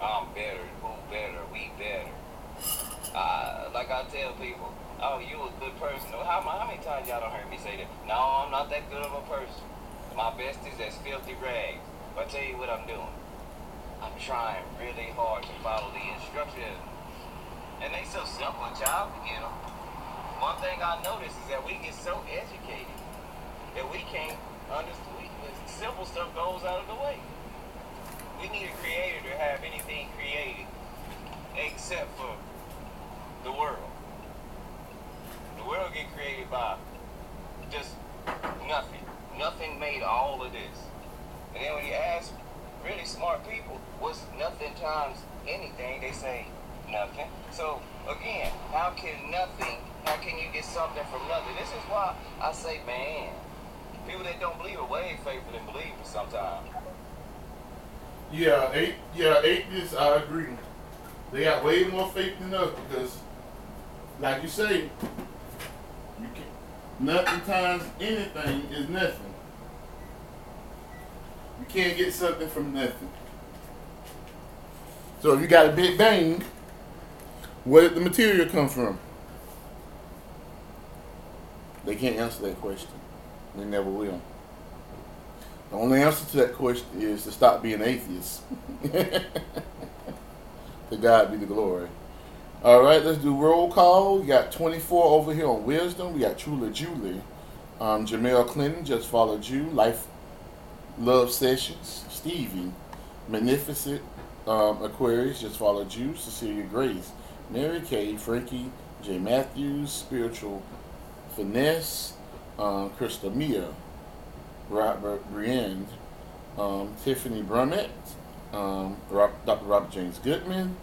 [0.01, 2.09] I'm better, who better, we better.
[3.15, 4.73] Uh, like I tell people,
[5.03, 6.09] oh, you a good person.
[6.25, 8.09] How, how many times y'all don't heard me say that?
[8.09, 9.63] No, I'm not that good of a person.
[10.17, 11.85] My best is as filthy rags.
[12.17, 13.13] But I tell you what I'm doing.
[14.01, 16.81] I'm trying really hard to follow the instructions.
[17.83, 19.72] And they so simple, child get them.
[20.43, 22.91] One thing I notice is that we get so educated
[23.77, 24.37] that we can't
[24.75, 25.31] understand.
[25.67, 27.21] Simple stuff goes out of the way.
[28.41, 30.67] We need a creator to have anything created
[31.55, 32.35] except for
[33.45, 33.87] the world.
[35.59, 36.75] The world get created by
[37.71, 37.95] just
[38.67, 39.07] nothing.
[39.39, 40.77] Nothing made all of this.
[41.55, 42.33] And then when you ask
[42.85, 46.49] really smart people, what's nothing times anything, they say
[46.91, 47.29] nothing.
[47.53, 51.55] So again, how can nothing, how can you get something from nothing?
[51.59, 53.31] This is why I say, man,
[54.07, 56.69] people that don't believe are way faithful than believers sometimes.
[58.33, 58.95] Yeah, eight.
[59.15, 59.95] Yeah, atheists.
[59.95, 60.47] I agree.
[61.33, 63.19] They got way more faith than us because
[64.21, 64.83] like you say,
[66.21, 66.45] you can,
[67.01, 69.35] nothing times anything is nothing.
[71.61, 73.09] You can't get something from nothing.
[75.21, 76.43] So if you got a big bang,
[77.65, 78.99] where did the material come from?
[81.85, 82.91] They can't answer that question.
[83.57, 84.21] They never will.
[85.71, 88.43] The only answer to that question is to stop being atheists.
[88.83, 89.25] to
[91.01, 91.89] God be the glory.
[92.63, 94.19] All right, let's do roll call.
[94.19, 96.15] We got 24 over here on wisdom.
[96.15, 97.21] We got Trula Julie.
[97.81, 99.65] Um, Jamel Clinton just followed you.
[99.71, 100.07] Life
[100.99, 102.05] Love Sessions.
[102.09, 102.71] Stevie.
[103.29, 104.03] Magnificent
[104.47, 106.15] um, Aquarius just followed you.
[106.15, 107.11] Cecilia Grace.
[107.51, 108.17] Mary Kay.
[108.17, 108.71] Frankie.
[109.03, 109.19] J.
[109.19, 109.91] Matthews.
[109.91, 110.63] Spiritual
[111.37, 112.15] Finesse.
[112.59, 113.69] Um, Krista Mia.
[114.69, 115.89] Robert Briand.
[116.59, 117.91] Um, Tiffany Brummett.
[118.53, 119.65] Um, Rob, Dr.
[119.65, 120.77] Robert James Goodman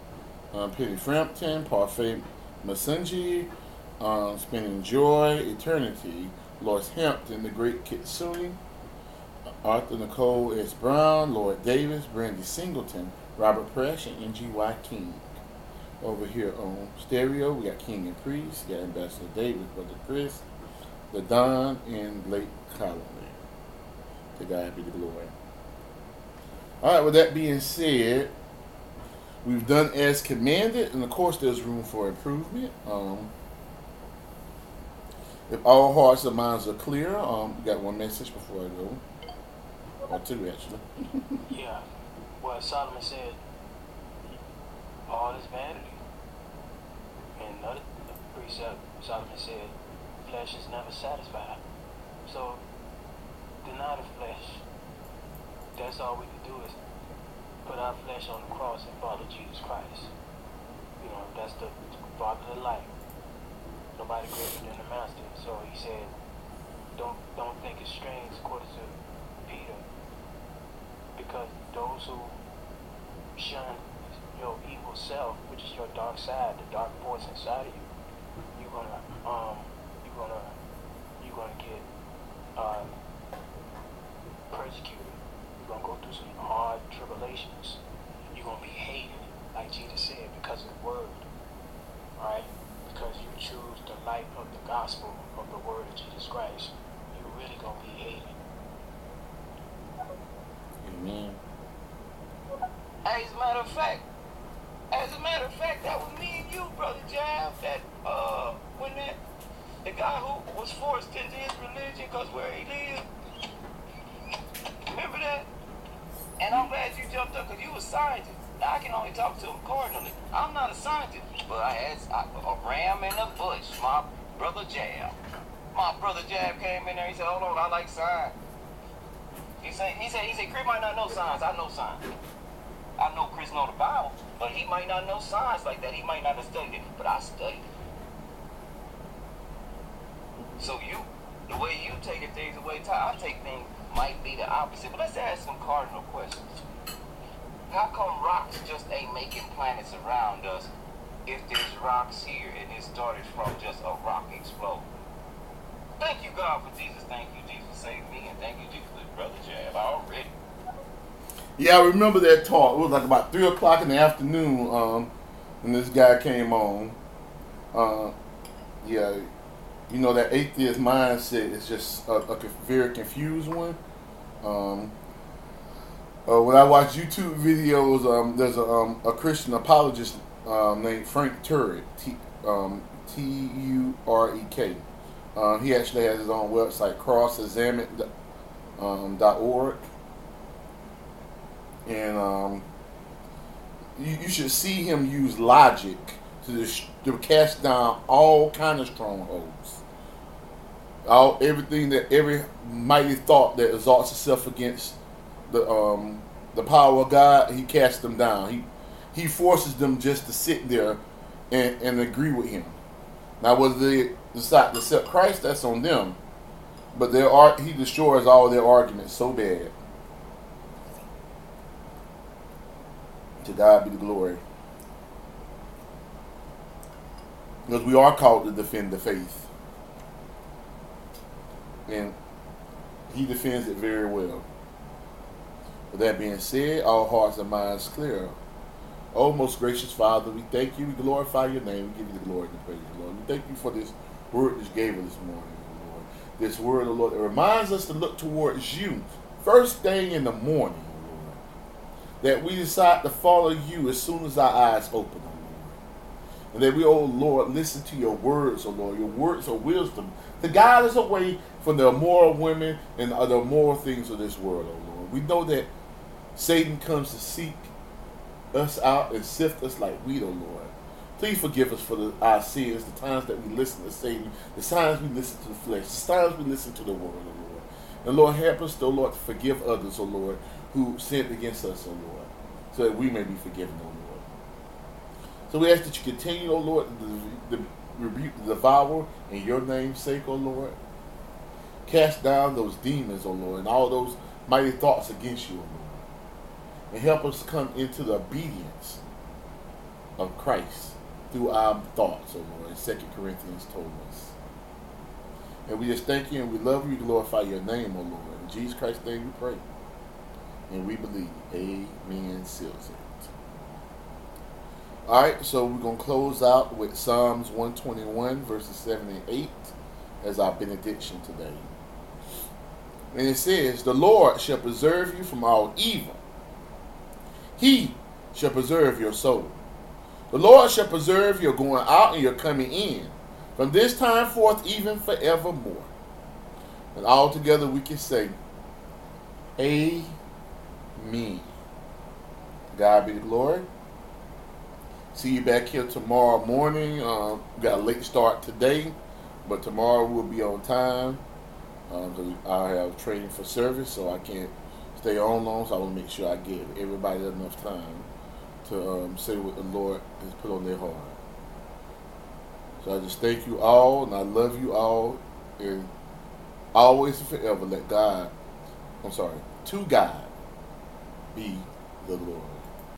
[0.52, 2.20] um, Penny Frampton, Parfait
[2.66, 3.48] Masunji,
[4.00, 6.28] um, Spinning Joy, Eternity,
[6.60, 8.56] Lois Hampton, The Great Kitsune,
[9.64, 10.74] Arthur Nicole S.
[10.74, 14.76] Brown, Lloyd Davis, Brandy Singleton, Robert Presh, and N.G.Y.
[14.82, 15.14] King.
[16.02, 20.40] Over here on stereo, we got King and Priest, we got Ambassador Davis, Brother Chris,
[21.12, 22.48] the Don, and Lake
[22.78, 23.02] Colony.
[24.38, 25.26] To God be the glory.
[26.82, 28.30] All right, with that being said,
[29.46, 32.72] We've done as commanded, and of course, there's room for improvement.
[32.90, 33.30] Um,
[35.50, 38.98] if all hearts and minds are clear, um, we got one message before I go,
[40.10, 40.80] or two actually.
[41.50, 41.80] Yeah.
[42.42, 43.34] what Solomon said,
[45.08, 45.89] all is vanity.
[47.60, 47.80] Another
[48.34, 49.68] precept, Solomon said,
[50.30, 51.58] flesh is never satisfied.
[52.32, 52.56] So,
[53.66, 54.56] deny the flesh.
[55.76, 56.72] That's all we can do is
[57.66, 60.08] put our flesh on the cross and follow Jesus Christ.
[61.04, 61.68] You know, that's the
[62.18, 62.88] father of life.
[63.98, 65.24] Nobody greater than the master.
[65.44, 66.08] So he said,
[66.96, 68.84] don't don't think it's strange, according to
[69.48, 69.76] Peter,
[71.16, 72.20] because those who
[73.36, 73.76] shun
[74.40, 77.86] your evil self, which is your dark side, the dark force inside of you,
[78.60, 79.56] you're gonna um
[80.04, 80.42] you're gonna
[81.24, 81.82] you're gonna get
[82.56, 82.84] uh,
[84.52, 85.10] persecuted
[85.70, 87.78] you're to go through some hard tribulations.
[88.34, 89.22] You're to be hated,
[89.54, 91.06] like Jesus said, because of the word.
[92.18, 92.42] Right?
[92.92, 96.70] Because you choose the light of the gospel of the word of Jesus Christ.
[97.14, 98.34] You're really to be hated.
[100.88, 101.34] Amen.
[103.06, 104.02] As a matter of fact,
[104.92, 107.52] as a matter of fact, that was me and you, brother Jab.
[107.62, 109.16] That uh, when that
[109.84, 113.06] the guy who was forced into his religion because where he lived.
[114.90, 115.46] Remember that?
[116.40, 118.36] And I'm glad you jumped up because you a scientist.
[118.60, 120.12] Now, I can only talk to him accordingly.
[120.34, 123.64] I'm not a scientist, but I had a, a ram in the bush.
[123.80, 124.04] My
[124.38, 125.12] brother Jab.
[125.74, 127.06] My brother Jab came in there.
[127.06, 128.34] He said, "Hold on, I like science."
[129.62, 131.42] He said, "He said, he said, Chris might not know science.
[131.42, 132.04] I know science.
[133.00, 135.94] I know Chris know the Bible, but he might not know science like that.
[135.94, 137.80] He might not have studied it, but I studied it.
[140.62, 140.98] So you,
[141.48, 143.64] the way you take it, things the way I take things
[143.96, 144.90] might be the opposite.
[144.90, 146.62] But let's ask some cardinal questions.
[147.70, 150.68] How come rocks just ain't making planets around us
[151.26, 154.82] if there's rocks here and it started from just a rock explode?
[156.00, 157.02] Thank you, God, for Jesus.
[157.08, 158.26] Thank you, Jesus, saving me.
[158.28, 160.28] And thank you, Jesus, Brother Jab I already.
[161.60, 162.78] Yeah, I remember that talk.
[162.78, 165.10] It was like about 3 o'clock in the afternoon um,
[165.60, 166.90] when this guy came on.
[167.74, 168.12] Uh,
[168.86, 169.14] yeah,
[169.90, 173.76] you know that atheist mindset is just a, a very confused one.
[174.42, 174.90] Um,
[176.26, 180.16] uh, when I watch YouTube videos, um, there's a, um, a Christian apologist
[180.46, 182.16] um, named Frank Turek, T
[182.46, 182.80] um,
[183.18, 184.76] U R E K.
[185.36, 189.76] Uh, he actually has his own website, crossexamine.org.
[191.90, 192.62] And um,
[193.98, 195.98] you, you should see him use logic
[196.46, 196.66] to,
[197.04, 199.80] to cast down all kind of strongholds
[201.06, 204.94] all everything that every mighty thought that exalts itself against
[205.52, 206.22] the um
[206.54, 208.50] the power of God, he casts them down.
[208.52, 208.64] He
[209.20, 210.96] he forces them just to sit there
[211.50, 212.64] and, and agree with him.
[213.42, 216.14] Now whether they decide to accept Christ, that's on them.
[216.98, 219.70] But there are he destroys all their arguments so bad.
[223.44, 224.36] To God be the glory.
[227.66, 229.46] Because we are called to defend the faith
[231.90, 232.14] and
[233.14, 234.44] he defends it very well.
[235.90, 238.28] With that being said, all hearts and minds clear.
[239.14, 240.86] Oh, most gracious Father, we thank you.
[240.86, 241.92] We glorify your name.
[241.92, 243.16] We give you the glory and the praise, Lord.
[243.16, 243.92] We thank you for this
[244.32, 245.42] word that you gave us this morning,
[245.88, 246.04] Lord.
[246.38, 249.04] This word, oh Lord, that reminds us to look towards you
[249.44, 250.84] first thing in the morning.
[252.22, 255.20] That we decide to follow you as soon as our eyes open.
[256.52, 260.12] And that we, oh Lord, listen to your words, oh Lord, your words are wisdom
[260.42, 264.66] to guide us away from the immoral women and other immoral things of this world,
[264.68, 265.12] oh Lord.
[265.12, 265.66] We know that
[266.34, 267.54] Satan comes to seek
[268.54, 270.66] us out and sift us like wheat, oh Lord.
[271.18, 274.62] Please forgive us for the, our sins, the times that we listen to Satan, the
[274.62, 277.62] times we listen to the flesh, the times we listen to the world, oh Lord.
[278.06, 280.38] And Lord, help us, oh Lord, to forgive others, oh Lord,
[280.72, 282.26] who sinned against us, oh Lord,
[282.72, 284.20] so that we may be forgiven, oh Lord.
[285.52, 286.86] So we ask that you continue, oh Lord,
[287.50, 287.66] to,
[287.98, 290.72] rebuke the devourer in your name's sake, oh Lord.
[291.86, 294.16] Cast down those demons, oh Lord, and all those
[294.48, 295.80] mighty thoughts against you, oh Lord
[296.92, 299.00] and help us come into the obedience
[300.18, 300.92] of Christ
[301.32, 304.30] through our thoughts, oh Lord, as 2 Corinthians told us.
[305.68, 308.42] And we just thank you and we love you, glorify your name, oh Lord.
[308.42, 309.54] In Jesus Christ's name we pray.
[310.70, 311.28] And we believe.
[311.54, 312.44] Amen.
[312.44, 313.28] Seals it.
[315.08, 319.48] Alright, so we're going to close out with Psalms 121, verses 7 and 8
[320.24, 321.52] as our benediction today.
[323.16, 326.16] And it says, The Lord shall preserve you from all evil
[327.60, 327.94] he
[328.34, 329.50] shall preserve your soul.
[330.30, 333.06] The Lord shall preserve your going out and your coming in,
[333.56, 335.84] from this time forth even forevermore.
[336.96, 338.30] And all together we can say,
[339.58, 340.06] Amen.
[342.80, 343.60] God be the glory.
[345.12, 347.00] See you back here tomorrow morning.
[347.00, 348.92] Uh, got a late start today,
[349.48, 351.18] but tomorrow we'll be on time.
[351.92, 354.48] Um, I have training for service, so I can't
[354.96, 357.96] stay on long, so I want to make sure I give everybody enough time
[358.68, 360.94] to um, say what the Lord has put on their heart.
[362.84, 365.18] So I just thank you all, and I love you all,
[365.58, 365.86] and
[366.74, 368.30] always and forever let God,
[369.04, 369.36] I'm sorry,
[369.66, 370.29] to God
[371.34, 371.58] be
[372.06, 372.49] the Lord.